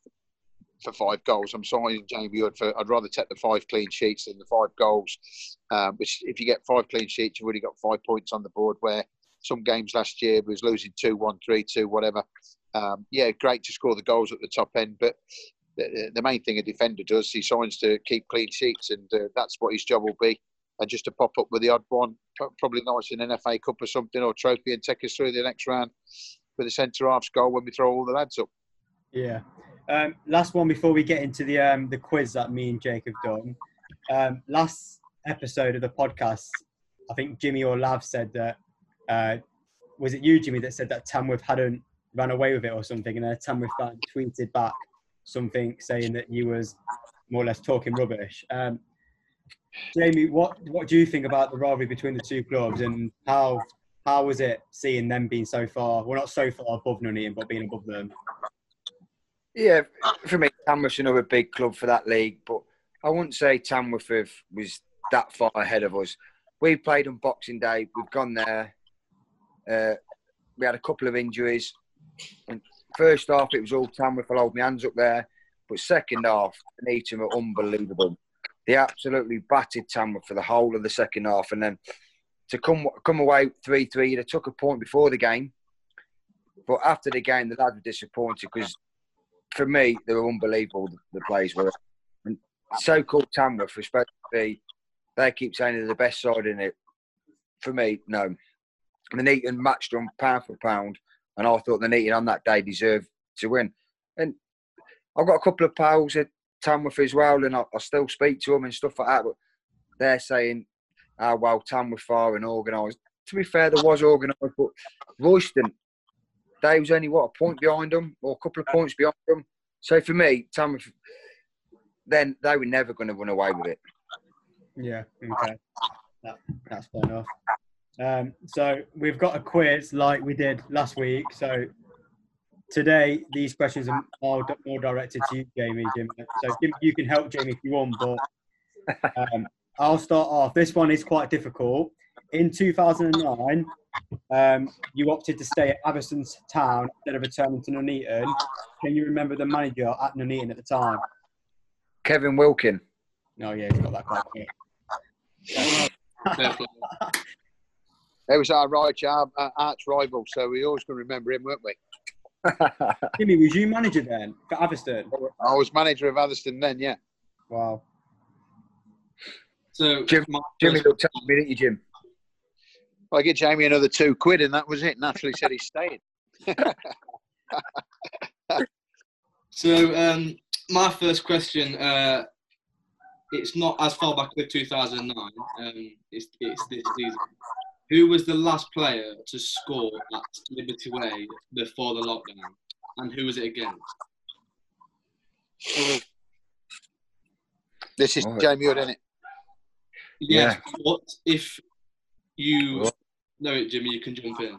for 0.83 0.93
five 0.93 1.23
goals. 1.23 1.53
I'm 1.53 1.63
signing 1.63 2.05
Jamie 2.09 2.39
Hood 2.39 2.57
for. 2.57 2.77
I'd 2.79 2.89
rather 2.89 3.07
take 3.07 3.29
the 3.29 3.35
five 3.35 3.67
clean 3.67 3.89
sheets 3.91 4.25
than 4.25 4.37
the 4.37 4.45
five 4.45 4.75
goals. 4.77 5.17
Um, 5.71 5.95
which, 5.97 6.19
if 6.23 6.39
you 6.39 6.45
get 6.45 6.65
five 6.67 6.87
clean 6.89 7.07
sheets, 7.07 7.39
you've 7.39 7.45
already 7.45 7.59
got 7.59 7.77
five 7.81 8.03
points 8.03 8.33
on 8.33 8.43
the 8.43 8.49
board. 8.49 8.77
Where 8.79 9.03
some 9.41 9.63
games 9.63 9.93
last 9.93 10.21
year 10.21 10.41
was 10.45 10.63
losing 10.63 10.93
two, 10.99 11.15
one, 11.15 11.37
three, 11.45 11.63
two, 11.63 11.87
whatever. 11.87 12.23
Um, 12.73 13.05
yeah, 13.11 13.31
great 13.31 13.63
to 13.63 13.73
score 13.73 13.95
the 13.95 14.01
goals 14.01 14.31
at 14.31 14.39
the 14.41 14.49
top 14.53 14.69
end, 14.75 14.97
but 14.99 15.15
the, 15.79 16.11
the 16.15 16.21
main 16.21 16.43
thing 16.43 16.57
a 16.57 16.63
defender 16.63 17.03
does, 17.05 17.31
he 17.31 17.41
signs 17.41 17.77
to 17.77 17.99
keep 18.05 18.27
clean 18.27 18.49
sheets, 18.51 18.89
and 18.89 19.07
uh, 19.13 19.27
that's 19.35 19.55
what 19.59 19.73
his 19.73 19.83
job 19.83 20.03
will 20.03 20.17
be 20.21 20.39
and 20.79 20.89
just 20.89 21.05
to 21.05 21.11
pop 21.11 21.31
up 21.37 21.47
with 21.51 21.61
the 21.61 21.69
odd 21.69 21.83
one, 21.89 22.15
probably 22.57 22.81
nice 22.85 23.11
in 23.11 23.21
an 23.21 23.37
FA 23.39 23.59
Cup 23.59 23.75
or 23.81 23.87
something 23.87 24.21
or 24.21 24.33
trophy 24.33 24.73
and 24.73 24.81
take 24.81 25.03
us 25.03 25.13
through 25.13 25.31
the 25.31 25.43
next 25.43 25.67
round 25.67 25.91
with 26.57 26.67
a 26.67 26.71
centre 26.71 27.09
half 27.09 27.27
goal 27.33 27.51
when 27.51 27.65
we 27.65 27.71
throw 27.71 27.91
all 27.91 28.05
the 28.05 28.13
lads 28.13 28.37
up. 28.37 28.49
Yeah. 29.11 29.41
Um, 29.89 30.15
last 30.27 30.53
one 30.53 30.67
before 30.67 30.93
we 30.93 31.03
get 31.03 31.23
into 31.23 31.43
the 31.43 31.59
um, 31.59 31.89
the 31.89 31.97
quiz 31.97 32.33
that 32.33 32.51
me 32.51 32.69
and 32.69 32.81
Jake 32.81 33.05
have 33.07 33.15
done. 33.23 33.55
Um, 34.11 34.43
last 34.47 34.99
episode 35.27 35.75
of 35.75 35.81
the 35.81 35.89
podcast, 35.89 36.49
I 37.09 37.13
think 37.15 37.39
Jimmy 37.39 37.63
or 37.63 37.77
Lav 37.77 38.03
said 38.03 38.31
that. 38.33 38.57
Uh, 39.09 39.37
was 39.97 40.13
it 40.13 40.23
you, 40.23 40.39
Jimmy, 40.39 40.59
that 40.59 40.73
said 40.73 40.87
that 40.89 41.05
Tamworth 41.05 41.41
hadn't 41.41 41.81
run 42.13 42.31
away 42.31 42.53
with 42.53 42.63
it 42.63 42.71
or 42.71 42.83
something, 42.83 43.17
and 43.17 43.25
then 43.25 43.37
Tamworth 43.41 43.71
tweeted 44.15 44.51
back 44.53 44.73
something 45.29 45.75
saying 45.79 46.13
that 46.13 46.29
you 46.29 46.47
was 46.47 46.75
more 47.29 47.43
or 47.43 47.45
less 47.45 47.59
talking 47.59 47.95
rubbish. 47.95 48.45
Um, 48.49 48.79
Jamie, 49.95 50.29
what 50.29 50.57
what 50.69 50.87
do 50.87 50.97
you 50.97 51.05
think 51.05 51.25
about 51.25 51.51
the 51.51 51.57
rivalry 51.57 51.85
between 51.85 52.15
the 52.15 52.21
two 52.21 52.43
clubs, 52.43 52.81
and 52.81 53.11
how 53.27 53.61
how 54.05 54.25
was 54.25 54.39
it 54.39 54.61
seeing 54.71 55.07
them 55.07 55.27
being 55.27 55.45
so 55.45 55.67
far? 55.67 56.03
Well, 56.03 56.19
not 56.19 56.29
so 56.29 56.49
far 56.51 56.77
above 56.77 57.01
Nuneaton, 57.01 57.33
but 57.33 57.47
being 57.47 57.65
above 57.65 57.85
them. 57.85 58.11
Yeah, 59.55 59.81
for 60.27 60.37
me, 60.37 60.49
Tamworth's 60.67 60.99
another 60.99 61.23
big 61.23 61.51
club 61.51 61.75
for 61.75 61.85
that 61.87 62.07
league, 62.07 62.39
but 62.45 62.61
I 63.03 63.09
wouldn't 63.09 63.35
say 63.35 63.57
Tamworth 63.57 64.09
was 64.53 64.81
that 65.11 65.33
far 65.33 65.51
ahead 65.55 65.83
of 65.83 65.95
us. 65.95 66.15
We 66.61 66.75
played 66.75 67.07
on 67.07 67.15
Boxing 67.17 67.59
Day. 67.59 67.87
We've 67.95 68.11
gone 68.11 68.33
there. 68.33 68.75
Uh, 69.69 69.93
we 70.57 70.65
had 70.65 70.75
a 70.75 70.79
couple 70.79 71.07
of 71.07 71.15
injuries. 71.15 71.73
And 72.47 72.61
first 72.97 73.27
half, 73.27 73.49
it 73.53 73.61
was 73.61 73.73
all 73.73 73.87
Tamworth. 73.87 74.29
I'll 74.31 74.39
hold 74.39 74.55
my 74.55 74.63
hands 74.63 74.85
up 74.85 74.93
there. 74.95 75.27
But 75.67 75.79
second 75.79 76.25
half, 76.25 76.55
Nuneaton 76.81 77.19
were 77.19 77.35
unbelievable. 77.35 78.17
They 78.65 78.75
absolutely 78.75 79.39
battered 79.49 79.87
Tamworth 79.89 80.25
for 80.25 80.33
the 80.33 80.41
whole 80.41 80.75
of 80.75 80.83
the 80.83 80.89
second 80.89 81.25
half, 81.25 81.51
and 81.51 81.61
then 81.61 81.77
to 82.49 82.57
come 82.57 82.87
come 83.03 83.19
away 83.19 83.49
three 83.63 83.85
three, 83.85 84.15
they 84.15 84.23
took 84.23 84.47
a 84.47 84.51
point 84.51 84.79
before 84.79 85.09
the 85.09 85.17
game, 85.17 85.53
but 86.67 86.79
after 86.85 87.09
the 87.09 87.21
game, 87.21 87.49
the 87.49 87.55
lads 87.55 87.75
were 87.75 87.81
disappointed 87.81 88.49
because 88.53 88.75
for 89.51 89.65
me 89.65 89.97
they 90.05 90.13
were 90.13 90.27
unbelievable. 90.27 90.89
The 91.13 91.21
players 91.27 91.55
were, 91.55 91.71
and 92.25 92.37
so-called 92.79 93.27
Tamworth, 93.31 93.77
especially, 93.77 94.61
they 95.15 95.31
keep 95.31 95.55
saying 95.55 95.75
they're 95.75 95.87
the 95.87 95.95
best 95.95 96.21
side 96.21 96.45
in 96.45 96.59
it. 96.59 96.75
For 97.61 97.73
me, 97.73 97.99
no. 98.07 98.35
The 99.11 99.17
Nuneaton 99.17 99.57
matched 99.57 99.91
them 99.91 100.09
pound 100.19 100.45
for 100.45 100.57
pound, 100.57 100.97
and 101.39 101.47
I 101.47 101.57
thought 101.57 101.79
the 101.79 101.87
Nuneaton 101.87 102.15
on 102.15 102.25
that 102.25 102.43
day 102.43 102.61
deserved 102.61 103.07
to 103.37 103.47
win. 103.47 103.71
And 104.17 104.35
I've 105.17 105.25
got 105.25 105.35
a 105.35 105.39
couple 105.39 105.65
of 105.65 105.73
pals 105.73 106.17
at 106.17 106.27
Tamworth 106.61 106.99
as 106.99 107.13
well, 107.13 107.45
and 107.45 107.55
I, 107.55 107.63
I, 107.73 107.79
still 107.79 108.09
speak 108.09 108.41
to 108.41 108.51
them 108.51 108.65
and 108.65 108.73
stuff 108.73 108.99
like 108.99 109.07
that. 109.07 109.23
But 109.23 109.33
they're 109.97 110.19
saying, 110.19 110.65
"Oh 111.17 111.37
well, 111.37 111.61
Tamworth 111.61 112.09
are 112.09 112.35
and 112.35 112.43
organised." 112.43 112.97
To 113.27 113.35
be 113.37 113.45
fair, 113.45 113.69
there 113.69 113.83
was 113.83 114.03
organised, 114.03 114.37
but 114.41 114.67
Royston, 115.17 115.71
they 116.61 116.79
was 116.79 116.91
only 116.91 117.07
what 117.07 117.31
a 117.33 117.37
point 117.39 117.61
behind 117.61 117.93
them 117.93 118.17
or 118.21 118.33
a 118.33 118.43
couple 118.43 118.61
of 118.61 118.67
points 118.67 118.93
behind 118.95 119.15
them. 119.27 119.45
So 119.79 120.01
for 120.01 120.13
me, 120.13 120.47
Tamworth, 120.53 120.91
then 122.05 122.35
they 122.43 122.57
were 122.57 122.65
never 122.65 122.93
going 122.93 123.07
to 123.07 123.13
run 123.13 123.29
away 123.29 123.51
with 123.53 123.67
it. 123.67 123.79
Yeah. 124.75 125.03
Okay. 125.23 125.55
That, 126.23 126.35
that's 126.69 126.87
fair 126.87 127.03
enough. 127.03 127.25
Um, 127.99 128.33
so 128.45 128.81
we've 128.95 129.17
got 129.17 129.35
a 129.35 129.39
quiz 129.39 129.91
like 129.91 130.21
we 130.23 130.33
did 130.33 130.63
last 130.69 130.95
week. 130.97 131.25
So 131.33 131.65
today 132.71 133.23
these 133.33 133.53
questions 133.53 133.89
are 133.89 134.03
more, 134.21 134.45
more 134.65 134.79
directed 134.79 135.21
to 135.29 135.37
you, 135.37 135.45
Jamie. 135.57 135.85
Jim. 135.95 136.09
So 136.43 136.55
you 136.81 136.93
can 136.93 137.05
help 137.05 137.29
Jamie 137.29 137.51
if 137.51 137.59
you 137.63 137.71
want, 137.71 137.95
but 137.99 138.17
um, 139.17 139.47
I'll 139.79 139.97
start 139.97 140.27
off. 140.29 140.53
This 140.53 140.73
one 140.73 140.91
is 140.91 141.03
quite 141.03 141.29
difficult. 141.29 141.91
In 142.31 142.51
2009, 142.51 143.65
um, 144.31 144.69
you 144.93 145.11
opted 145.11 145.37
to 145.37 145.45
stay 145.45 145.69
at 145.69 145.77
Atherstone 145.85 146.23
Town 146.51 146.87
instead 146.95 147.15
of 147.15 147.21
returning 147.21 147.61
to 147.63 147.71
Nuneaton. 147.71 148.33
Can 148.83 148.95
you 148.95 149.05
remember 149.05 149.35
the 149.35 149.45
manager 149.45 149.93
at 150.01 150.15
Nuneaton 150.15 150.51
at 150.51 150.57
the 150.57 150.63
time? 150.63 150.99
Kevin 152.03 152.37
Wilkin. 152.37 152.79
No, 153.37 153.49
oh, 153.49 153.53
yeah, 153.53 153.69
he's 153.71 153.81
got 153.81 153.93
that 153.93 154.05
quite 154.05 154.23
clear. 154.25 154.45
it 158.29 158.37
was 158.37 158.51
our 158.51 158.67
right 158.67 158.95
arch 159.57 159.81
rival, 159.87 160.23
so 160.27 160.49
we 160.49 160.63
always 160.63 160.83
going 160.83 160.97
to 160.97 161.03
remember 161.03 161.31
him, 161.31 161.43
weren't 161.43 161.61
we? 161.63 161.75
Jimmy, 163.19 163.35
was 163.35 163.55
you 163.55 163.67
manager 163.67 164.01
then 164.01 164.35
for 164.47 164.61
Atherstone? 164.61 165.11
I 165.41 165.55
was 165.55 165.73
manager 165.73 166.07
of 166.07 166.17
Atherstone 166.17 166.59
then, 166.59 166.79
yeah. 166.79 166.95
Wow. 167.49 167.81
So 169.71 170.05
Jim, 170.05 170.25
Jimmy 170.61 170.81
looked 170.81 171.05
at 171.05 171.11
me, 171.25 171.35
didn't 171.35 171.49
you, 171.49 171.55
Jim? 171.55 171.81
I 173.11 173.23
get 173.23 173.35
Jamie 173.35 173.65
another 173.65 173.87
two 173.87 174.13
quid, 174.13 174.41
and 174.41 174.53
that 174.53 174.67
was 174.67 174.83
it. 174.83 174.99
Naturally 174.99 175.33
said 175.33 175.49
he's 175.51 175.65
staying. 175.65 175.99
so 179.49 179.95
um, 179.95 180.35
my 180.69 180.89
first 180.89 181.23
question. 181.23 181.75
Uh, 181.75 182.25
it's 183.31 183.55
not 183.55 183.75
as 183.79 183.93
far 183.93 184.15
back 184.15 184.29
as 184.37 184.47
2009. 184.47 185.15
Um, 185.15 185.91
it's, 186.11 186.27
it's 186.39 186.67
this 186.67 186.83
season. 186.97 187.17
Who 187.89 188.07
was 188.07 188.25
the 188.25 188.35
last 188.35 188.67
player 188.73 189.15
to 189.25 189.39
score 189.39 189.91
at 190.13 190.21
Liberty 190.51 190.91
Way 190.91 191.27
before 191.53 191.95
the 191.95 192.01
lockdown, 192.01 192.53
and 192.97 193.11
who 193.13 193.25
was 193.25 193.37
it 193.37 193.45
against? 193.45 193.79
This 197.97 198.15
is 198.17 198.25
Right. 198.25 198.39
Jamie 198.41 198.65
Hood, 198.67 198.77
isn't 198.77 198.91
it? 198.91 198.99
Yes. 200.19 200.57
What 200.83 201.01
if 201.25 201.59
you 202.35 202.79
What? 202.79 202.95
know 203.39 203.53
it, 203.53 203.69
Jimmy? 203.69 203.89
You 203.91 204.01
can 204.01 204.15
jump 204.15 204.39
in. 204.41 204.57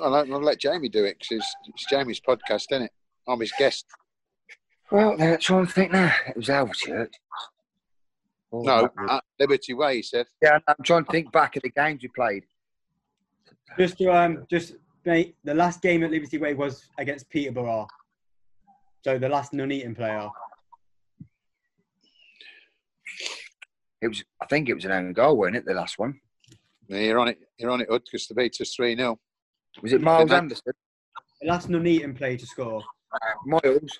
I'll, 0.00 0.14
I'll 0.14 0.26
let 0.42 0.58
Jamie 0.58 0.88
do 0.88 1.04
it 1.04 1.18
because 1.18 1.38
it's, 1.38 1.54
it's 1.68 1.86
Jamie's 1.90 2.20
podcast, 2.20 2.66
isn't 2.72 2.82
it? 2.84 2.92
I'm 3.28 3.38
his 3.40 3.52
guest. 3.58 3.86
Well, 4.90 5.16
let's 5.16 5.44
try 5.44 5.58
and 5.60 5.70
think 5.70 5.92
now. 5.92 6.12
It 6.28 6.36
was 6.36 6.48
Alvechurch. 6.48 7.12
Oh, 8.52 8.62
No, 8.62 8.90
at 9.08 9.24
Liberty 9.40 9.72
Way, 9.72 9.96
he 9.96 10.02
said. 10.02 10.26
yeah, 10.42 10.58
I'm 10.68 10.84
trying 10.84 11.04
to 11.04 11.10
think 11.10 11.32
back 11.32 11.56
at 11.56 11.62
the 11.62 11.70
games 11.70 12.02
we 12.02 12.08
played. 12.08 12.44
Just 13.78 13.96
to 13.98 14.08
um, 14.14 14.46
just 14.50 14.74
mate, 15.06 15.34
the 15.44 15.54
last 15.54 15.80
game 15.80 16.02
at 16.04 16.10
Liberty 16.10 16.38
Way 16.38 16.54
was 16.54 16.84
against 16.98 17.30
Peterborough. 17.30 17.86
So 19.02 19.18
the 19.18 19.28
last 19.28 19.52
Nuneaton 19.52 19.94
player. 19.94 20.28
It 24.02 24.08
was, 24.08 24.22
I 24.40 24.46
think 24.46 24.68
it 24.68 24.74
was 24.74 24.84
an 24.84 24.92
own 24.92 25.12
goal, 25.12 25.38
wasn't 25.38 25.58
it? 25.58 25.64
The 25.64 25.74
last 25.74 25.98
one 25.98 26.20
Yeah, 26.88 26.98
You're 26.98 27.18
on 27.20 27.28
it. 27.28 27.38
You're 27.56 27.70
on 27.70 27.80
it, 27.80 27.88
Hood, 27.88 28.02
because 28.04 28.26
the 28.26 28.34
beat 28.34 28.60
us 28.60 28.74
3 28.74 28.96
0. 28.96 29.18
was 29.80 29.92
it 29.92 30.00
Miles 30.00 30.32
Anderson? 30.32 30.72
The 31.40 31.48
last 31.48 31.68
Nuneaton 31.68 32.14
player 32.14 32.36
to 32.36 32.46
score. 32.46 32.82
Miles. 33.46 33.98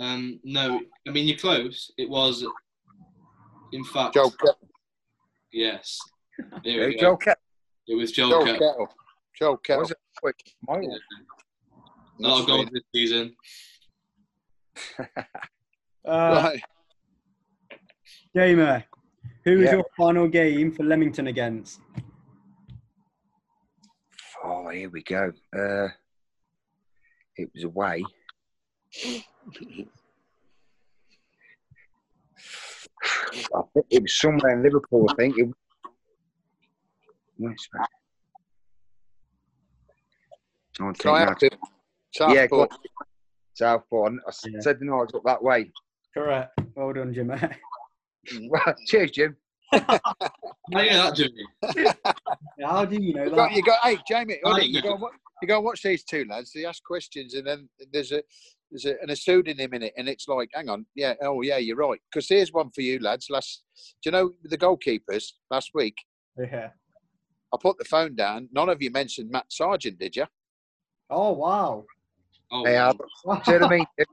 Um, 0.00 0.40
no, 0.44 0.80
I 1.06 1.10
mean 1.10 1.28
you're 1.28 1.36
close. 1.36 1.90
It 1.98 2.08
was, 2.08 2.44
in 3.72 3.84
fact, 3.84 4.14
Joe, 4.14 4.30
Ke- 4.30 4.56
yes. 5.52 5.98
There 6.64 6.72
Yeah, 6.72 6.86
we 6.86 6.94
go. 6.94 7.00
Joe 7.00 7.16
Kettle. 7.18 7.42
It 7.86 7.94
was 7.96 8.12
Joe. 8.12 8.30
Joe 8.30 8.44
Kettle. 8.44 8.58
Kettle. 8.58 8.88
Joe 9.38 9.56
Kettle. 9.58 9.80
Was 9.82 9.90
it? 9.90 9.98
Quick, 10.20 10.40
Miles. 10.66 10.86
Yeah. 12.18 12.26
A 12.26 12.28
lot 12.28 12.40
of 12.40 12.46
goals 12.46 12.68
this 12.72 12.82
season. 12.94 13.34
Uh, 16.02 16.50
Right. 16.54 16.62
Jamie, 18.34 18.84
who 19.44 19.58
was 19.58 19.64
Yeah. 19.66 19.72
your 19.72 19.84
final 19.98 20.28
game 20.28 20.72
for 20.72 20.82
Leamington 20.82 21.26
against? 21.26 21.78
Oh, 24.42 24.70
here 24.70 24.88
we 24.88 25.02
go. 25.02 25.30
Uh, 25.54 25.88
it 27.36 27.50
was 27.54 27.64
away. 27.64 28.02
I 33.54 33.60
think 33.74 33.86
it 33.90 34.02
was 34.02 34.18
somewhere 34.18 34.52
in 34.56 34.62
Liverpool. 34.62 35.06
I 35.10 35.14
think 35.14 35.38
it. 35.38 35.48
Where's 37.36 37.68
that? 37.72 37.88
I 40.80 40.84
don't 40.84 40.98
Can 40.98 41.14
I 41.14 41.18
have 41.20 41.38
that- 41.38 41.50
to? 41.50 42.32
Yeah, 42.34 42.46
go 42.46 42.62
on. 42.62 42.68
Southport. 42.68 42.70
Southport. 43.54 44.12
I 44.26 44.28
s- 44.28 44.44
Yeah. 44.46 44.60
said 44.60 44.78
the 44.80 44.84
noise 44.86 45.08
up 45.14 45.22
that 45.24 45.42
way. 45.42 45.70
Correct. 46.14 46.58
Well 46.74 46.92
done, 46.92 47.12
Jim. 47.14 47.30
Right, 48.50 48.76
cheers, 48.86 49.10
Jim. 49.12 49.34
How 49.72 49.80
do 49.80 50.82
you 50.84 50.90
know 50.90 51.10
that, 51.10 51.14
Jimmy? 51.16 51.46
How 52.62 52.84
do 52.84 52.96
you 53.02 53.14
know 53.14 53.24
You 53.24 53.30
got, 53.30 53.36
that? 53.48 53.52
you 53.56 53.62
got, 53.62 53.80
hey, 53.82 53.98
Jamie, 54.06 54.38
you 54.44 54.56
you 54.62 54.82
go. 54.82 54.98
go, 54.98 55.06
and 55.06 55.14
you 55.40 55.48
go 55.48 55.56
and 55.56 55.64
watch 55.64 55.82
these 55.82 56.04
two 56.04 56.26
lads. 56.28 56.52
They 56.52 56.66
ask 56.66 56.82
questions, 56.84 57.32
and 57.32 57.46
then 57.46 57.68
there's 57.92 58.12
a 58.12 58.22
there's 58.70 58.84
a, 58.84 59.00
an 59.02 59.10
a 59.10 59.16
pseudonym 59.16 59.74
in 59.74 59.82
it, 59.82 59.92
and 59.96 60.08
it's 60.08 60.28
like, 60.28 60.50
hang 60.54 60.68
on, 60.68 60.86
yeah, 60.94 61.14
oh 61.22 61.42
yeah, 61.42 61.58
you're 61.58 61.76
right. 61.76 62.00
Because 62.10 62.28
here's 62.28 62.52
one 62.52 62.70
for 62.70 62.82
you 62.82 62.98
lads. 63.00 63.28
Last, 63.30 63.62
do 64.02 64.10
you 64.10 64.12
know 64.12 64.32
the 64.44 64.58
goalkeepers 64.58 65.32
last 65.50 65.70
week? 65.74 65.96
Yeah. 66.38 66.70
I 67.52 67.56
put 67.60 67.78
the 67.78 67.84
phone 67.84 68.14
down. 68.14 68.48
None 68.52 68.68
of 68.68 68.80
you 68.80 68.90
mentioned 68.90 69.30
Matt 69.30 69.46
Sargent, 69.48 69.98
did 69.98 70.16
you? 70.16 70.26
Oh 71.08 71.32
wow. 71.32 71.84
Oh, 72.52 72.64
Hey, 72.64 72.76
Al. 72.76 72.92
See 72.94 73.52
what 73.52 73.64
I 73.64 73.68
mean? 73.68 73.86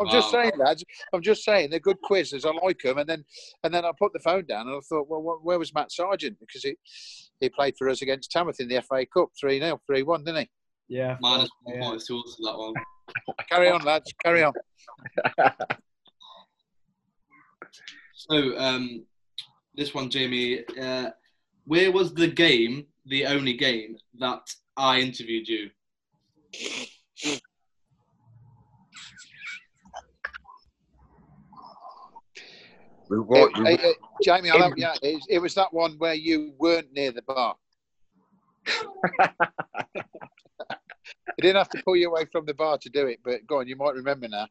I'm 0.00 0.08
just 0.08 0.30
saying, 0.30 0.52
lads. 0.56 0.84
I'm 1.12 1.22
just 1.22 1.42
saying 1.42 1.70
they're 1.70 1.80
good 1.80 2.00
quizzes. 2.02 2.44
I 2.44 2.50
like 2.62 2.78
them. 2.84 2.98
And 2.98 3.08
then, 3.08 3.24
and 3.64 3.74
then 3.74 3.84
I 3.84 3.90
put 3.98 4.12
the 4.12 4.20
phone 4.20 4.46
down 4.46 4.68
and 4.68 4.76
I 4.76 4.80
thought, 4.88 5.08
well, 5.08 5.40
where 5.42 5.58
was 5.58 5.74
Matt 5.74 5.90
Sargent? 5.90 6.38
Because 6.38 6.62
he 6.62 6.76
he 7.40 7.48
played 7.48 7.74
for 7.76 7.88
us 7.88 8.02
against 8.02 8.30
Tamworth 8.30 8.60
in 8.60 8.68
the 8.68 8.80
FA 8.82 9.06
Cup, 9.06 9.30
three 9.38 9.58
0 9.60 9.80
three 9.86 10.02
one, 10.02 10.24
didn't 10.24 10.42
he? 10.42 10.50
Yeah. 10.88 11.16
minus 11.20 11.50
yeah. 11.66 11.80
one 11.80 11.90
points 11.90 12.06
to 12.06 12.22
that 12.40 12.56
one. 12.56 12.74
Carry 13.50 13.70
on, 13.70 13.82
lads. 13.82 14.12
Carry 14.22 14.42
on. 14.42 14.52
So, 18.18 18.58
um, 18.58 19.06
this 19.76 19.94
one, 19.94 20.10
Jamie, 20.10 20.64
uh, 20.78 21.10
where 21.66 21.92
was 21.92 22.12
the 22.12 22.26
game, 22.26 22.86
the 23.06 23.26
only 23.26 23.52
game 23.52 23.96
that 24.18 24.40
I 24.76 24.98
interviewed 24.98 25.46
you? 25.46 25.70
We 33.08 33.20
wa- 33.20 33.46
Eh, 33.46 33.48
eh, 33.66 33.76
eh, 33.80 33.92
Jamie, 34.20 34.50
I 34.50 34.56
love 34.56 34.72
you. 34.76 34.88
It, 35.00 35.24
it 35.28 35.38
was 35.38 35.54
that 35.54 35.72
one 35.72 35.92
where 35.98 36.14
you 36.14 36.54
weren't 36.58 36.92
near 36.92 37.12
the 37.12 37.22
bar. 37.22 37.54
you 41.38 41.42
didn't 41.42 41.58
have 41.58 41.68
to 41.70 41.82
pull 41.84 41.94
you 41.96 42.08
away 42.08 42.24
from 42.32 42.44
the 42.46 42.54
bar 42.54 42.78
to 42.78 42.90
do 42.90 43.06
it, 43.06 43.20
but 43.24 43.46
go 43.46 43.60
on, 43.60 43.68
you 43.68 43.76
might 43.76 43.94
remember 43.94 44.26
now. 44.28 44.46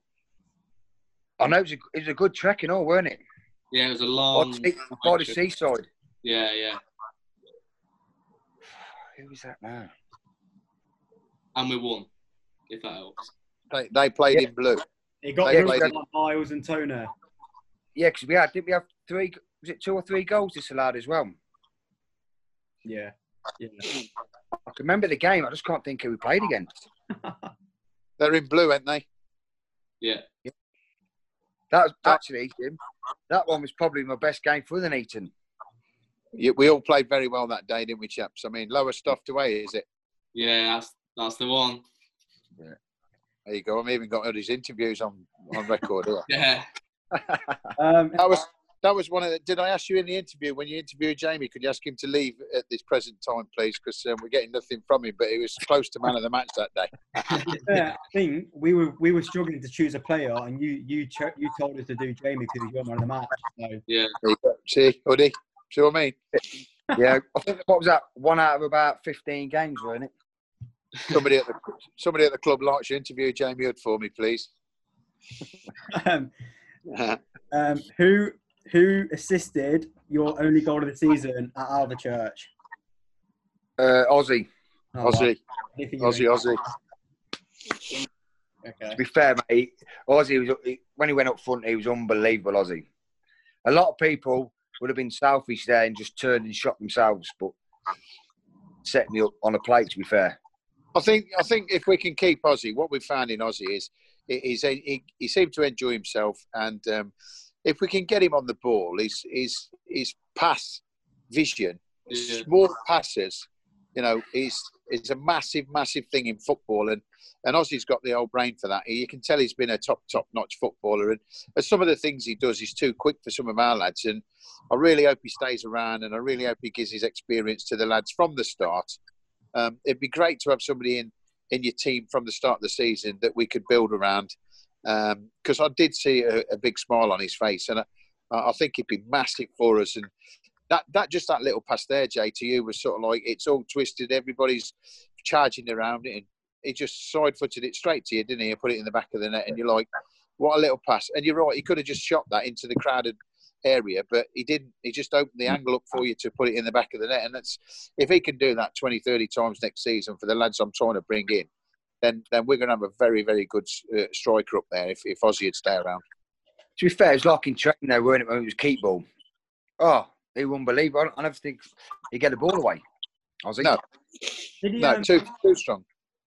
I 1.39 1.47
know 1.47 1.58
it 1.58 1.62
was, 1.63 1.71
a, 1.73 1.78
it 1.93 2.00
was 2.00 2.08
a 2.08 2.13
good 2.13 2.34
trek 2.34 2.63
and 2.63 2.71
all, 2.71 2.86
weren't 2.86 3.08
it? 3.08 3.19
Yeah, 3.73 3.88
it 3.88 3.91
was 3.91 4.02
a 4.02 4.06
By 4.06 4.10
long. 4.10 4.52
the 4.52 4.58
sea- 4.71 4.78
by 5.04 5.17
the 5.17 5.26
seaside. 5.26 5.88
Yeah, 6.23 6.54
yeah. 6.54 6.76
Who 9.17 9.28
was 9.28 9.41
that 9.41 9.58
now? 9.62 9.89
And 11.58 11.69
we 11.69 11.76
won, 11.78 12.06
if 12.69 12.82
that 12.84 12.93
helps. 12.93 13.32
They, 13.71 13.89
they 13.93 14.10
played 14.10 14.41
Yeah. 14.41 14.47
in 14.47 14.54
blue. 14.56 14.78
It 15.21 15.36
got 15.36 15.52
They 15.52 15.63
played 15.63 15.82
of 15.82 15.91
it- 15.91 15.95
Miles 16.13 16.52
and 16.52 16.63
Toner. 16.65 17.06
Yeah, 17.95 18.10
because 18.10 18.28
we 18.30 18.36
had, 18.36 18.54
didn't 18.54 18.67
we 18.67 18.71
have 18.71 18.84
three, 19.10 19.34
was 19.62 19.71
it 19.71 19.82
two 19.82 19.93
or 19.93 20.02
three 20.04 20.23
goals 20.23 20.54
this 20.56 20.71
allowed 20.71 20.95
as 20.95 21.06
well? 21.08 21.30
Yeah. 22.86 23.10
Yeah. 23.60 23.70
I 24.52 24.72
can 24.76 24.86
remember 24.86 25.08
the 25.08 25.18
game, 25.18 25.46
I 25.46 25.50
just 25.50 25.66
can't 25.66 25.84
think 25.84 26.02
who 26.02 26.12
we 26.12 26.18
played 26.18 26.44
against. 26.44 26.90
They're 28.20 28.34
in 28.34 28.46
blue, 28.46 28.72
aren't 28.72 28.86
they? 28.86 29.06
Yeah. 30.02 30.22
That 31.72 31.84
was 31.84 31.94
actually, 32.06 32.52
Jim, 32.60 32.78
that 33.30 33.48
one 33.48 33.62
was 33.62 33.72
probably 33.74 34.04
my 34.04 34.16
best 34.16 34.44
game 34.44 34.64
for 34.68 34.80
the 34.80 34.94
Eton. 34.94 35.32
You, 36.34 36.54
we 36.56 36.70
all 36.70 36.82
played 36.82 37.10
very 37.10 37.28
well 37.28 37.48
that 37.48 37.68
day, 37.68 37.86
didn't 37.86 38.00
we, 38.00 38.08
chaps? 38.08 38.46
I 38.46 38.50
mean, 38.50 38.70
Lowestoft 38.70 39.30
away, 39.30 39.56
is 39.60 39.74
it? 39.74 39.86
Yeah, 40.34 40.76
that's, 40.76 40.94
that's 41.16 41.38
the 41.38 41.48
one. 41.48 41.82
Yeah. 42.60 42.74
There 43.46 43.56
you 43.56 43.64
go. 43.64 43.80
I've 43.80 43.90
even 43.90 44.10
got 44.10 44.26
all 44.26 44.34
these 44.34 44.50
interviews 44.50 45.02
on, 45.02 45.26
on 45.56 45.68
record. 45.68 46.08
Yeah. 46.30 46.64
Um, 47.80 48.12
That 48.18 48.30
was 48.30 48.46
that 48.88 48.95
was 48.95 49.10
one 49.10 49.21
of 49.21 49.32
the. 49.32 49.39
Did 49.39 49.60
I 49.60 49.69
ask 49.69 49.89
you 49.89 49.97
in 49.97 50.06
the 50.06 50.15
interview 50.15 50.56
when 50.56 50.69
you 50.69 50.78
interviewed 50.78 51.17
Jamie? 51.17 51.50
Could 51.50 51.62
you 51.62 51.69
ask 51.69 51.86
him 51.86 51.97
to 52.00 52.08
leave 52.08 52.36
at 52.56 52.63
this 52.71 52.82
present 52.82 53.17
time, 53.28 53.43
please? 53.56 53.78
Because 53.78 54.02
um, 54.06 54.15
we're 54.21 54.30
getting 54.30 54.52
nothing 54.52 54.82
from 54.88 55.04
him. 55.04 55.13
But 55.19 55.28
he 55.28 55.39
was 55.39 55.58
close 55.67 55.89
to 55.89 56.00
man 56.00 56.15
of 56.15 56.23
the 56.23 56.30
match 56.30 56.47
that 56.56 56.69
day. 56.73 56.88
yeah, 57.69 57.95
I 57.95 58.17
think 58.17 58.47
we 58.54 58.73
were 58.73 58.93
we 58.97 59.12
were 59.12 59.21
struggling 59.21 59.62
to 59.62 59.67
choose 59.67 59.93
a 59.93 60.00
player, 60.00 60.34
and 60.34 60.62
you 60.62 60.82
you 60.86 61.06
cho- 61.06 61.34
you 61.38 61.50
told 61.60 61.78
us 61.78 61.86
to 61.88 61.95
do 61.95 62.13
Jamie 62.13 62.45
because 62.45 62.62
he's 62.62 62.73
your 62.73 62.86
man 62.86 62.95
of 62.95 63.02
the 63.02 63.08
match. 63.08 63.28
So 63.60 63.67
Yeah. 63.88 64.06
There 64.21 64.32
you 64.32 64.38
go. 64.41 64.56
See, 64.65 65.02
Hoodie. 65.06 65.34
See 65.69 65.82
what 65.82 65.97
I 65.97 66.00
mean? 66.00 66.13
yeah, 66.97 67.19
I 67.36 67.39
think, 67.41 67.60
what 67.65 67.80
was 67.80 67.88
that? 67.88 68.04
One 68.13 68.39
out 68.39 68.56
of 68.56 68.62
about 68.62 69.04
15 69.04 69.50
games, 69.50 69.82
weren't 69.84 70.06
it? 70.06 70.12
Somebody 70.95 71.36
at 71.36 71.45
the 71.45 71.56
somebody 71.97 72.23
at 72.23 72.32
the 72.32 72.38
club 72.38 72.62
likes 72.62 72.89
you. 72.89 72.95
Interview 72.95 73.34
Jamie 73.34 73.65
Hood 73.65 73.80
for 73.80 74.00
me, 74.00 74.08
please. 74.08 74.47
um, 76.06 76.32
um, 77.52 77.82
who 77.97 78.32
who 78.71 79.06
assisted 79.12 79.88
your 80.10 80.41
only 80.41 80.62
goal 80.62 80.82
of 80.82 80.89
the 80.89 80.95
season 80.95 81.51
at 81.56 81.67
Alvechurch? 81.67 82.39
Uh, 83.80 84.03
Ozzy. 84.10 84.47
Oh, 84.95 85.06
wow. 85.06 85.12
Ozzy, 85.12 85.38
Anything 85.77 85.99
Ozzy, 86.01 86.25
Ozzy. 86.25 86.56
Okay. 88.67 88.89
To 88.89 88.95
be 88.97 89.06
fair, 89.06 89.36
mate, 89.49 89.73
Ozzy 90.10 90.45
was 90.45 90.58
he- 90.63 90.82
when 90.95 91.10
he 91.10 91.13
went 91.13 91.30
up 91.30 91.39
front, 91.39 91.65
he 91.65 91.75
was 91.75 91.88
unbelievable. 91.88 92.53
Ozzy. 92.53 92.88
A 93.65 93.71
lot 93.71 93.89
of 93.89 93.97
people 93.97 94.53
would 94.82 94.89
have 94.89 94.97
been 94.97 95.12
selfish 95.12 95.65
there 95.65 95.84
and 95.84 95.95
just 95.97 96.19
turned 96.19 96.45
and 96.45 96.56
shot 96.56 96.77
themselves, 96.80 97.30
but 97.39 97.51
set 98.84 99.10
me 99.10 99.21
up 99.21 99.32
on 99.43 99.56
a 99.56 99.60
plate. 99.60 99.89
To 99.89 99.97
be 99.97 100.03
fair, 100.03 100.39
I 100.95 100.99
think 101.01 101.27
I 101.38 101.43
think 101.43 101.71
if 101.71 101.88
we 101.88 101.97
can 101.97 102.15
keep 102.15 102.41
Ozzy, 102.43 102.75
what 102.75 102.91
we've 102.91 103.03
found 103.03 103.32
in 103.32 103.39
Ozzy 103.39 103.77
is 103.77 103.89
he's 104.27 104.63
a, 104.63 104.75
he, 104.75 105.03
he 105.19 105.27
seemed 105.27 105.53
to 105.53 105.62
enjoy 105.62 105.91
himself, 105.93 106.38
and 106.53 106.86
um, 106.89 107.13
if 107.63 107.82
we 107.82 107.88
can 107.88 108.06
get 108.06 108.24
him 108.24 108.34
on 108.34 108.46
the 108.46 108.56
ball, 108.56 108.98
his 109.00 109.24
his 109.32 109.70
his 109.89 110.13
pass 110.36 110.82
vision, 111.32 111.80
Yeah. 112.10 112.43
small 112.43 112.76
passes, 112.88 113.48
you 113.96 114.02
know, 114.02 114.22
he's 114.34 114.62
is 114.89 115.10
a 115.10 115.15
massive, 115.15 115.65
massive 115.70 116.06
thing 116.12 116.28
in 116.28 116.38
football, 116.39 116.89
and 116.89 117.02
and 117.43 117.56
Ozzy's 117.56 117.86
got 117.86 118.02
the 118.04 118.13
old 118.13 118.32
brain 118.32 118.56
for 118.60 118.67
that. 118.67 118.88
You 118.88 119.08
can 119.08 119.22
tell 119.22 119.38
he's 119.39 119.54
been 119.54 119.70
a 119.70 119.78
top, 119.78 120.02
top 120.12 120.28
notch 120.34 120.58
footballer, 120.60 121.12
and, 121.12 121.20
and 121.56 121.63
some 121.63 121.82
of 121.82 121.88
the 121.88 121.96
things 121.96 122.26
he 122.26 122.36
does, 122.36 122.60
he's 122.60 122.74
too 122.74 122.93
quick 122.93 123.17
for 123.24 123.30
some 123.32 123.48
of 123.48 123.60
our 123.60 123.76
lads. 123.76 124.06
And 124.06 124.22
I 124.72 124.76
really 124.76 125.06
hope 125.06 125.20
he 125.24 125.30
stays 125.30 125.63
around, 125.65 126.04
and 126.04 126.13
I 126.13 126.17
really 126.17 126.46
hope 126.46 126.58
he 126.62 126.70
gives 126.72 126.91
his 126.91 127.04
experience 127.04 127.63
to 127.65 127.76
the 127.76 127.86
lads 127.86 128.12
from 128.12 128.36
the 128.36 128.43
start. 128.43 128.91
Um, 129.54 129.78
it'd 129.86 130.00
be 130.00 130.08
great 130.10 130.39
to 130.41 130.50
have 130.50 130.62
somebody 130.62 131.00
in 131.00 131.12
in 131.50 131.63
your 131.63 131.74
team 131.80 132.06
from 132.12 132.26
the 132.26 132.32
start 132.32 132.58
of 132.58 132.62
the 132.62 132.70
season 132.70 133.17
that 133.22 133.34
we 133.36 133.48
could 133.48 133.63
build 133.70 133.91
around. 133.93 134.36
Because 134.84 135.60
um, 135.60 135.66
I 135.66 135.70
did 135.76 135.96
see 135.96 136.24
a, 136.24 136.44
a, 136.52 136.58
big 136.58 136.78
smile 136.80 137.12
on 137.12 137.20
his 137.20 137.36
face, 137.36 137.70
and 137.70 137.80
I, 137.80 137.84
I 138.32 138.52
think 138.58 138.74
he'd 138.76 138.88
be 138.88 139.04
massive 139.10 139.48
for 139.58 139.82
us. 139.82 139.96
And 139.96 140.06
that 140.70 140.84
that 140.94 141.10
just 141.10 141.28
that 141.28 141.42
little 141.42 141.63
pass 141.68 141.86
there, 141.88 142.08
Jay, 142.08 142.32
to 142.36 142.46
you 142.46 142.63
was 142.63 142.82
sort 142.82 142.96
of 142.96 143.10
like 143.10 143.24
it's 143.26 143.48
all 143.48 143.63
twisted. 143.72 144.12
Everybody's 144.12 144.74
charging 145.26 145.70
around 145.70 146.06
it, 146.06 146.18
and 146.18 146.26
he 146.63 146.74
just 146.74 147.12
side 147.12 147.38
footed 147.38 147.63
it 147.63 147.76
straight 147.76 148.06
to 148.06 148.16
you, 148.16 148.24
didn't 148.24 148.42
he? 148.42 148.52
And 148.52 148.60
put 148.60 148.72
it 148.72 148.80
in 148.80 148.86
the 148.86 148.92
back 148.92 149.10
of 149.13 149.22
the 149.22 149.30
net, 149.30 149.46
and 149.48 149.58
you're 149.58 149.68
like, 149.68 149.88
what 150.38 150.58
a 150.58 150.62
little 150.62 150.82
pass. 150.88 151.10
And 151.16 151.26
you're 151.26 151.44
right, 151.44 151.56
he 151.56 151.62
could 151.62 151.78
have 151.78 151.86
just 151.86 152.02
shot 152.02 152.24
that 152.30 152.46
into 152.46 152.68
the 152.68 152.76
crowded 152.76 153.18
area, 153.66 154.04
but 154.10 154.28
he 154.34 154.44
didn't. 154.44 154.72
He 154.84 154.92
just 154.92 155.13
opened 155.13 155.40
the 155.40 155.48
angle 155.48 155.76
up 155.76 155.84
for 155.92 156.06
you 156.06 156.16
to 156.20 156.32
put 156.32 156.50
it 156.50 156.56
in 156.56 156.66
the 156.66 156.72
back 156.72 156.90
of 156.94 157.02
the 157.02 157.08
net. 157.08 157.26
And 157.26 157.34
that's 157.34 157.60
if 157.98 158.10
he 158.10 158.20
can 158.20 158.38
do 158.38 158.56
that 158.56 158.76
20, 158.76 159.00
30 159.00 159.28
times 159.28 159.60
next 159.62 159.84
season 159.84 160.18
for 160.18 160.26
the 160.26 160.36
lads 160.36 160.60
I'm 160.60 160.72
trying 160.76 160.96
to 160.96 161.02
bring 161.02 161.26
in, 161.30 161.46
then 162.02 162.24
then 162.32 162.46
we're 162.46 162.58
going 162.58 162.70
to 162.70 162.76
have 162.76 162.84
a 162.84 162.94
very, 163.00 163.24
very 163.24 163.46
good 163.50 163.66
uh, 163.98 164.04
striker 164.14 164.58
up 164.58 164.66
there 164.72 164.90
if, 164.90 165.02
if 165.06 165.20
Ozzy 165.22 165.46
would 165.46 165.56
stay 165.56 165.76
around. 165.76 166.02
To 166.80 166.86
be 166.86 166.90
fair, 166.90 167.12
it 167.12 167.16
was 167.16 167.26
like 167.26 167.48
in 167.48 167.56
training 167.56 167.78
though, 167.88 168.02
weren't 168.02 168.22
it, 168.22 168.28
when 168.30 168.40
it 168.40 168.46
was 168.46 168.54
keep 168.54 168.82
ball? 168.82 169.04
Oh, 169.80 170.08
he 170.36 170.46
wouldn't 170.46 170.68
believe 170.68 170.94
it. 170.96 171.12
I 171.18 171.22
never 171.22 171.34
think 171.34 171.60
he'd 172.12 172.20
get 172.20 172.32
the 172.32 172.38
ball 172.38 172.56
away. 172.56 172.82
Ozzy. 173.46 173.64
No. 173.64 173.78
Did 174.62 174.74
he, 174.74 174.80
no, 174.80 174.96
um, 174.96 175.04
too, 175.04 175.22
too 175.42 175.56
strong. 175.56 175.84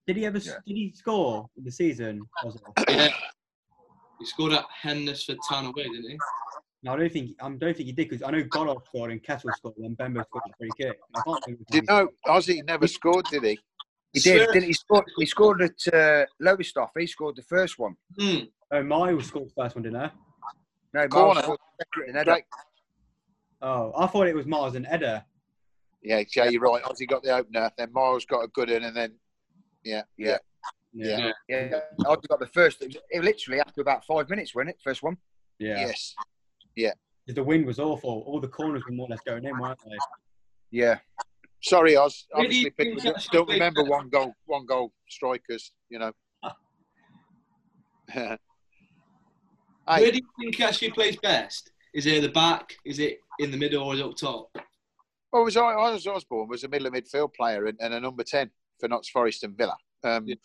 Did 0.07 0.17
he 0.17 0.27
ever? 0.27 0.39
Yeah. 0.39 0.55
Did 0.67 0.75
he 0.75 0.93
score 0.95 1.49
in 1.57 1.65
the 1.65 1.71
season? 1.71 2.23
yeah, 2.89 3.09
he 4.19 4.27
scored 4.27 4.53
at 4.53 4.65
Hednesford 4.83 5.39
Town 5.49 5.67
away, 5.67 5.85
didn't 5.85 6.11
he? 6.11 6.19
No, 6.83 6.95
I 6.95 6.97
don't 6.97 7.13
think 7.13 7.31
I 7.41 7.49
don't 7.49 7.61
think 7.61 7.77
he 7.77 7.93
did 7.93 8.09
because 8.09 8.23
I 8.23 8.31
know 8.31 8.43
Goddard 8.45 8.79
scored 8.87 9.11
and 9.13 9.23
Kettle 9.23 9.51
scored 9.55 9.77
and 9.79 9.97
Bembo 9.97 10.23
scored 10.23 10.45
a 10.49 10.57
free 10.57 10.71
kick. 10.79 10.99
Did 11.47 11.59
you 11.73 11.83
know 11.83 12.09
Ozzy 12.27 12.65
never 12.65 12.87
scored? 12.87 13.27
Did 13.27 13.45
he? 13.45 13.59
He 14.13 14.21
did, 14.21 14.49
didn't 14.53 14.65
he? 14.65 14.73
Scored, 14.73 15.05
he 15.19 15.27
scored 15.27 15.63
at 15.63 15.95
uh, 15.95 16.27
Lowestoft. 16.41 16.93
He 16.99 17.07
scored 17.07 17.37
the 17.37 17.43
first 17.43 17.79
one. 17.79 17.97
Mm. 18.19 18.49
Oh, 18.73 18.83
Miles 18.83 19.27
scored 19.27 19.49
the 19.49 19.63
first 19.63 19.77
one, 19.77 19.83
didn't 19.85 20.01
he? 20.01 20.09
No, 20.95 21.09
Miles 21.09 21.39
scored 21.39 21.59
the 21.79 21.85
second 22.25 22.43
Oh, 23.63 23.93
I 23.97 24.07
thought 24.07 24.27
it 24.27 24.35
was 24.35 24.47
Miles 24.47 24.75
and 24.75 24.87
Edda. 24.89 25.25
Yeah, 26.03 26.23
Jay, 26.25 26.51
you're 26.51 26.63
right. 26.63 26.83
Ozzy 26.83 27.07
got 27.07 27.23
the 27.23 27.37
opener, 27.37 27.71
then 27.77 27.93
Miles 27.93 28.25
got 28.25 28.41
a 28.41 28.49
good 28.49 28.71
one, 28.71 28.85
and 28.85 28.97
then 28.97 29.13
yeah, 29.85 30.03
yeah. 30.17 30.39
Yeah, 30.93 31.31
yeah. 31.49 31.69
yeah. 31.71 31.81
Ozzy 32.01 32.27
got 32.27 32.41
the 32.41 32.49
first. 32.49 32.83
It, 32.83 32.87
was, 32.89 32.97
it 33.11 33.23
literally 33.23 33.61
after 33.61 33.81
about 33.81 34.05
five 34.05 34.29
minutes, 34.29 34.55
wasn't 34.55 34.71
it? 34.71 34.79
First 34.83 35.03
one. 35.03 35.17
Yeah. 35.59 35.87
Yes. 35.87 36.15
Yeah. 36.75 36.93
The 37.27 37.45
wind 37.45 37.67
was 37.67 37.79
awful. 37.79 38.25
All 38.27 38.41
the 38.41 38.49
corners 38.49 38.83
were 38.89 38.95
more 38.95 39.07
or 39.07 39.11
less 39.11 39.21
going 39.25 39.45
in, 39.45 39.57
weren't 39.59 39.79
they? 39.85 39.97
Yeah. 40.71 40.99
Sorry, 41.63 41.97
Oz. 41.97 42.27
Obviously, 42.35 42.71
people 42.71 43.13
don't 43.33 43.49
remember 43.49 43.85
one 43.85 44.09
goal, 44.09 44.33
one 44.47 44.67
goal 44.67 44.93
strikers. 45.09 45.73
You 45.89 45.99
know. 45.99 46.13
Where 49.99 50.11
do 50.11 50.19
you 50.19 50.29
think 50.39 50.61
actually 50.61 50.91
plays 50.91 51.17
best? 51.17 51.71
Is 51.95 52.07
it 52.07 52.17
at 52.17 52.23
the 52.23 52.29
back? 52.29 52.77
Is 52.85 52.99
it 52.99 53.19
in 53.39 53.51
the 53.51 53.57
middle 53.57 53.83
or 53.83 53.95
is 53.95 54.01
it 54.01 54.07
up 54.07 54.17
top? 54.17 54.51
Well, 55.33 55.45
was 55.45 55.57
I, 55.57 55.75
was 55.75 56.07
Osborne 56.07 56.49
was 56.49 56.65
a 56.65 56.69
middle 56.69 56.87
of 56.87 56.93
midfield 56.93 57.35
player 57.35 57.67
and, 57.67 57.79
and 57.81 57.95
a 57.95 58.01
number 58.01 58.25
ten 58.25 58.51
for 58.79 58.89
Notts 58.89 59.11
Forest 59.11 59.45
and 59.45 59.57
Villa. 59.57 59.77
Um, 60.05 60.27
yeah. 60.27 60.37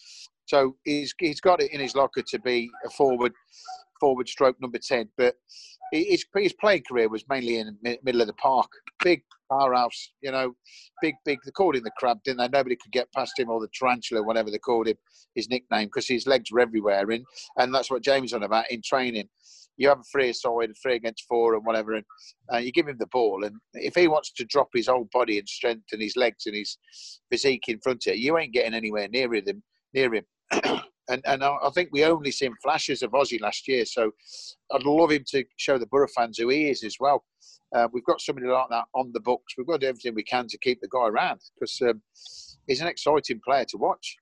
So 0.45 0.75
he's 0.83 1.13
he's 1.19 1.41
got 1.41 1.61
it 1.61 1.71
in 1.71 1.79
his 1.79 1.95
locker 1.95 2.21
to 2.21 2.39
be 2.39 2.69
a 2.85 2.89
forward 2.89 3.33
forward 3.99 4.27
stroke 4.27 4.59
number 4.61 4.77
ten, 4.77 5.09
but 5.17 5.35
his, 5.91 6.25
his 6.35 6.53
playing 6.53 6.83
career 6.87 7.09
was 7.09 7.23
mainly 7.29 7.57
in 7.57 7.77
the 7.81 7.99
middle 8.03 8.21
of 8.21 8.27
the 8.27 8.33
park. 8.33 8.69
Big 9.03 9.23
powerhouse, 9.51 10.11
you 10.21 10.31
know, 10.31 10.53
big, 11.01 11.15
big. 11.25 11.39
They 11.45 11.51
called 11.51 11.75
him 11.75 11.83
the 11.83 11.91
crab, 11.97 12.19
didn't 12.23 12.39
they? 12.39 12.47
Nobody 12.47 12.75
could 12.75 12.91
get 12.91 13.11
past 13.13 13.37
him, 13.37 13.49
or 13.49 13.59
the 13.59 13.69
tarantula, 13.73 14.23
whatever 14.23 14.51
they 14.51 14.57
called 14.57 14.87
him, 14.87 14.97
his 15.33 15.49
nickname, 15.49 15.87
because 15.87 16.07
his 16.07 16.27
legs 16.27 16.51
were 16.51 16.59
everywhere. 16.59 17.09
In, 17.11 17.23
and 17.57 17.73
that's 17.73 17.91
what 17.91 18.03
James 18.03 18.33
on 18.33 18.43
about 18.43 18.69
in 18.71 18.81
training. 18.83 19.29
You 19.77 19.89
have 19.89 19.99
a 19.99 20.03
free 20.11 20.31
side, 20.31 20.71
three 20.81 20.95
against 20.95 21.25
four, 21.27 21.55
and 21.55 21.65
whatever, 21.65 21.95
and 21.95 22.05
uh, 22.53 22.57
you 22.57 22.71
give 22.71 22.87
him 22.87 22.97
the 22.97 23.07
ball. 23.07 23.43
And 23.43 23.55
if 23.73 23.95
he 23.95 24.07
wants 24.07 24.31
to 24.33 24.45
drop 24.45 24.69
his 24.73 24.87
whole 24.87 25.09
body 25.11 25.37
and 25.37 25.49
strength 25.49 25.85
and 25.91 26.01
his 26.01 26.15
legs 26.15 26.45
and 26.45 26.55
his 26.55 26.77
physique 27.29 27.65
in 27.67 27.79
front 27.79 28.07
of 28.07 28.15
you, 28.15 28.31
you 28.31 28.37
ain't 28.37 28.53
getting 28.53 28.73
anywhere 28.73 29.07
near 29.09 29.33
him. 29.33 29.63
Near 29.93 30.13
him. 30.13 30.25
And 31.09 31.21
and 31.25 31.43
I 31.43 31.69
think 31.73 31.89
we 31.91 32.03
only 32.03 32.31
seen 32.31 32.53
flashes 32.63 33.01
of 33.01 33.11
Ozzy 33.11 33.39
last 33.39 33.67
year. 33.67 33.85
So 33.85 34.11
I'd 34.71 34.83
love 34.83 35.11
him 35.11 35.23
to 35.29 35.43
show 35.57 35.77
the 35.77 35.85
Borough 35.87 36.07
fans 36.07 36.37
who 36.37 36.49
he 36.49 36.69
is 36.69 36.83
as 36.83 36.97
well. 36.99 37.23
Uh, 37.75 37.87
we've 37.91 38.05
got 38.05 38.21
somebody 38.21 38.47
like 38.47 38.69
that 38.69 38.85
on 38.93 39.11
the 39.13 39.19
books. 39.19 39.55
We've 39.57 39.67
got 39.67 39.73
to 39.73 39.79
do 39.79 39.87
everything 39.87 40.15
we 40.15 40.23
can 40.23 40.47
to 40.47 40.57
keep 40.57 40.81
the 40.81 40.87
guy 40.87 41.07
around 41.07 41.41
because 41.53 41.81
um, 41.81 42.01
he's 42.67 42.81
an 42.81 42.87
exciting 42.87 43.41
player 43.43 43.65
to 43.65 43.77
watch. 43.77 44.17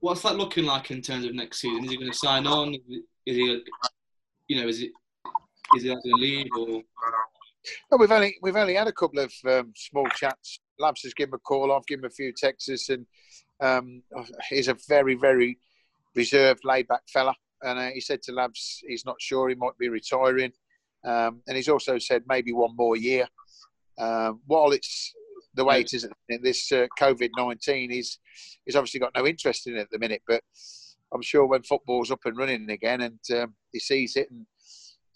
What's 0.00 0.22
that 0.22 0.36
looking 0.36 0.64
like 0.64 0.90
in 0.90 1.02
terms 1.02 1.24
of 1.24 1.34
next 1.34 1.60
season? 1.60 1.84
Is 1.84 1.90
he 1.90 1.96
going 1.96 2.12
to 2.12 2.16
sign 2.16 2.46
on? 2.46 2.74
Is 2.74 3.36
he, 3.36 3.62
you 4.46 4.60
know, 4.60 4.68
is 4.68 4.82
it 4.82 4.90
is 5.76 5.82
he 5.82 5.88
going 5.88 6.00
to 6.02 6.14
leave 6.14 6.46
or? 6.56 6.82
Well, 7.90 7.98
we've 7.98 8.12
only 8.12 8.36
we've 8.42 8.56
only 8.56 8.74
had 8.74 8.86
a 8.86 8.92
couple 8.92 9.18
of 9.20 9.32
um, 9.48 9.72
small 9.76 10.06
chats. 10.10 10.60
Labs 10.78 11.02
has 11.02 11.14
given 11.14 11.30
him 11.30 11.34
a 11.34 11.38
call. 11.40 11.72
I've 11.72 11.86
given 11.86 12.04
him 12.04 12.10
a 12.10 12.14
few 12.14 12.32
texts, 12.32 12.88
and 12.88 13.04
um, 13.60 14.02
he's 14.48 14.68
a 14.68 14.76
very, 14.88 15.14
very 15.14 15.58
reserved, 16.14 16.60
laid-back 16.64 17.02
fella. 17.08 17.34
And 17.62 17.78
uh, 17.78 17.90
he 17.90 18.00
said 18.00 18.22
to 18.22 18.32
Labs, 18.32 18.82
he's 18.86 19.04
not 19.04 19.20
sure 19.20 19.48
he 19.48 19.54
might 19.54 19.76
be 19.78 19.88
retiring. 19.88 20.52
Um, 21.04 21.42
and 21.46 21.56
he's 21.56 21.68
also 21.68 21.98
said 21.98 22.22
maybe 22.28 22.52
one 22.52 22.74
more 22.76 22.96
year. 22.96 23.26
Um, 23.98 24.40
while 24.46 24.72
it's 24.72 25.12
the 25.54 25.64
way 25.64 25.80
it 25.80 25.92
is 25.92 26.08
in 26.28 26.42
this 26.42 26.70
uh, 26.70 26.86
COVID 27.00 27.30
nineteen, 27.36 27.90
he's 27.90 28.18
he's 28.64 28.76
obviously 28.76 29.00
got 29.00 29.12
no 29.16 29.26
interest 29.26 29.66
in 29.66 29.76
it 29.76 29.80
at 29.80 29.90
the 29.90 29.98
minute. 29.98 30.22
But 30.26 30.42
I'm 31.12 31.22
sure 31.22 31.46
when 31.46 31.62
football's 31.62 32.10
up 32.10 32.24
and 32.24 32.36
running 32.36 32.70
again, 32.70 33.00
and 33.00 33.18
um, 33.40 33.54
he 33.72 33.80
sees 33.80 34.14
it, 34.16 34.30
and 34.30 34.46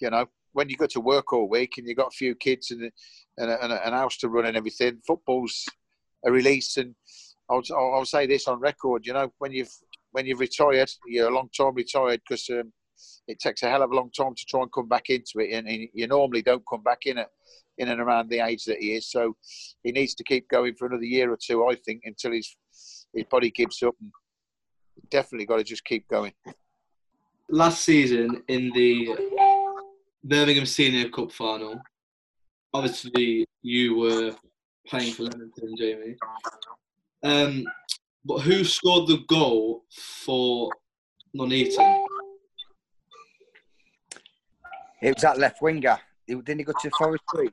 you 0.00 0.10
know, 0.10 0.26
when 0.52 0.68
you 0.68 0.76
go 0.76 0.86
to 0.86 1.00
work 1.00 1.32
all 1.32 1.48
week 1.48 1.74
and 1.78 1.86
you've 1.86 1.96
got 1.96 2.08
a 2.08 2.16
few 2.16 2.34
kids 2.34 2.70
and, 2.72 2.90
and, 3.38 3.50
and 3.50 3.72
a, 3.72 3.86
an 3.86 3.92
house 3.92 4.16
to 4.18 4.28
run 4.28 4.46
and 4.46 4.56
everything, 4.56 5.00
football's 5.06 5.64
a 6.24 6.32
release 6.32 6.76
and 6.76 6.94
I'll, 7.50 7.62
I'll 7.76 8.04
say 8.04 8.26
this 8.26 8.48
on 8.48 8.60
record. 8.60 9.06
You 9.06 9.14
know, 9.14 9.32
when 9.38 9.52
you've 9.52 9.72
when 10.12 10.26
you've 10.26 10.40
retired, 10.40 10.90
you're 11.06 11.28
a 11.28 11.34
long 11.34 11.48
time 11.56 11.74
retired 11.74 12.20
because 12.26 12.48
um, 12.50 12.72
it 13.26 13.38
takes 13.38 13.62
a 13.62 13.70
hell 13.70 13.82
of 13.82 13.90
a 13.90 13.94
long 13.94 14.10
time 14.10 14.34
to 14.34 14.44
try 14.46 14.60
and 14.60 14.72
come 14.72 14.88
back 14.88 15.08
into 15.08 15.38
it, 15.38 15.52
and, 15.52 15.68
and 15.68 15.88
you 15.92 16.06
normally 16.06 16.42
don't 16.42 16.64
come 16.68 16.82
back 16.82 17.06
in 17.06 17.18
it 17.18 17.28
in 17.78 17.88
and 17.88 18.00
around 18.00 18.28
the 18.28 18.40
age 18.40 18.64
that 18.64 18.78
he 18.78 18.92
is. 18.92 19.10
So 19.10 19.36
he 19.82 19.92
needs 19.92 20.14
to 20.16 20.24
keep 20.24 20.48
going 20.48 20.74
for 20.74 20.86
another 20.86 21.04
year 21.04 21.32
or 21.32 21.38
two, 21.42 21.66
I 21.66 21.74
think, 21.74 22.02
until 22.04 22.32
his 22.32 22.56
his 23.14 23.24
body 23.30 23.50
gives 23.50 23.82
up. 23.82 23.94
And 24.00 24.12
definitely 25.10 25.46
got 25.46 25.56
to 25.58 25.64
just 25.64 25.84
keep 25.84 26.08
going. 26.08 26.32
Last 27.48 27.84
season 27.84 28.42
in 28.48 28.70
the 28.72 29.16
Birmingham 30.24 30.66
Senior 30.66 31.08
Cup 31.10 31.30
final, 31.30 31.80
obviously 32.72 33.46
you 33.62 33.96
were 33.96 34.34
playing 34.86 35.12
for 35.12 35.24
Leamington, 35.24 35.76
Jamie. 35.76 36.16
Um, 37.22 37.64
but 38.24 38.38
who 38.40 38.64
scored 38.64 39.08
the 39.08 39.18
goal 39.28 39.84
for 40.24 40.70
Nuneaton? 41.34 42.04
It 45.00 45.14
was 45.14 45.22
that 45.22 45.38
left 45.38 45.60
winger. 45.62 45.98
Didn't 46.28 46.58
he 46.58 46.64
go 46.64 46.72
to 46.72 46.90
Forest 46.90 47.24
Green? 47.26 47.50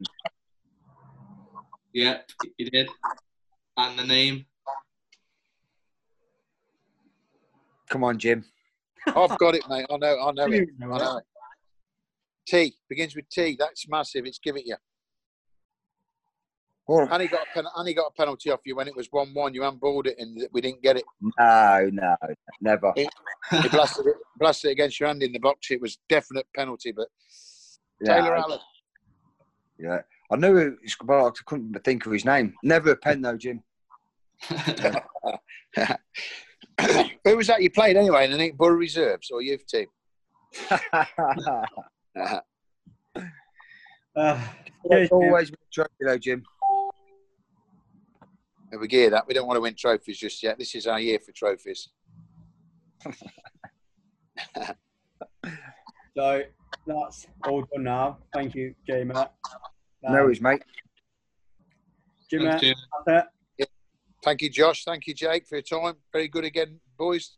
Yeah, 1.93 2.19
he 2.57 2.69
did. 2.69 2.89
And 3.77 3.97
the 3.97 4.05
name? 4.05 4.45
Come 7.89 8.03
on, 8.03 8.19
Jim. 8.19 8.45
I've 9.07 9.37
got 9.39 9.55
it, 9.55 9.63
mate. 9.67 9.87
I 9.89 9.97
know. 9.97 10.17
I 10.21 10.31
know 10.31 10.45
it. 10.45 10.69
I 10.83 10.85
know 10.85 11.17
it. 11.17 11.23
T 12.47 12.75
begins 12.87 13.15
with 13.15 13.27
T. 13.29 13.55
That's 13.57 13.87
massive. 13.89 14.25
It's 14.25 14.39
give 14.39 14.55
it 14.55 14.65
you. 14.65 14.75
And 16.89 17.21
he 17.21 17.27
got 17.27 17.41
a 17.41 17.53
pen, 17.53 17.65
and 17.75 17.87
he 17.87 17.93
got 17.93 18.07
a 18.07 18.11
penalty 18.13 18.49
off 18.49 18.61
you 18.65 18.75
when 18.75 18.87
it 18.87 18.95
was 18.95 19.07
one-one. 19.11 19.53
You 19.53 19.61
handballed 19.61 20.07
it, 20.07 20.15
and 20.17 20.47
we 20.51 20.59
didn't 20.59 20.81
get 20.81 20.97
it. 20.97 21.03
No, 21.21 21.89
no, 21.91 22.15
never. 22.61 22.91
He, 22.95 23.07
he 23.51 23.69
blasted 23.69 24.07
it, 24.07 24.15
blasted 24.37 24.69
it 24.69 24.71
against 24.73 24.99
your 24.99 25.07
hand 25.07 25.21
in 25.21 25.31
the 25.31 25.39
box. 25.39 25.69
It 25.69 25.81
was 25.81 25.99
definite 26.09 26.47
penalty, 26.55 26.91
but 26.91 27.07
yeah, 28.01 28.15
Taylor 28.15 28.35
Allen. 28.35 28.59
Yeah, 29.77 30.01
I 30.31 30.35
knew 30.35 30.57
it 30.57 30.73
was, 30.81 30.95
but 31.03 31.27
I 31.27 31.29
couldn't 31.45 31.77
think 31.83 32.07
of 32.07 32.11
his 32.11 32.25
name. 32.25 32.55
Never 32.63 32.91
a 32.91 32.97
pen 32.97 33.21
though, 33.21 33.37
Jim. 33.37 33.61
Who 37.23 37.37
was 37.37 37.47
that 37.47 37.61
you 37.61 37.69
played 37.69 37.97
anyway? 37.97 38.25
In 38.25 38.37
the 38.37 38.51
Borough 38.51 38.77
Reserves 38.77 39.29
or 39.31 39.43
youth 39.43 39.67
team? 39.67 39.87
uh, 40.71 41.05
always 45.11 45.51
been 45.51 45.59
a 45.61 45.71
trophy 45.71 45.91
though, 46.01 46.17
Jim. 46.17 46.43
And 48.71 48.79
we 48.79 48.87
gear 48.87 49.09
that. 49.09 49.27
We 49.27 49.33
don't 49.33 49.47
want 49.47 49.57
to 49.57 49.61
win 49.61 49.75
trophies 49.75 50.17
just 50.19 50.43
yet. 50.43 50.57
This 50.59 50.75
is 50.75 50.85
our 50.87 50.99
year 50.99 51.19
for 51.19 51.31
trophies. 51.31 51.89
So 56.17 56.41
that's 56.85 57.27
all 57.47 57.63
done 57.73 57.83
now. 57.83 58.17
Thank 58.33 58.53
you, 58.53 58.75
Jamie. 58.85 59.15
Um, 59.15 59.27
No 60.03 60.11
worries, 60.23 60.41
mate. 60.41 60.61
Jimmy, 62.29 62.45
Thanks, 62.47 62.61
Jim. 62.61 62.75
that's 63.05 63.25
it. 63.59 63.69
Thank 64.21 64.41
you, 64.41 64.49
Josh. 64.49 64.83
Thank 64.83 65.07
you, 65.07 65.13
Jake, 65.13 65.47
for 65.47 65.55
your 65.55 65.61
time. 65.61 65.95
Very 66.11 66.27
good 66.27 66.43
again, 66.43 66.81
boys. 66.97 67.37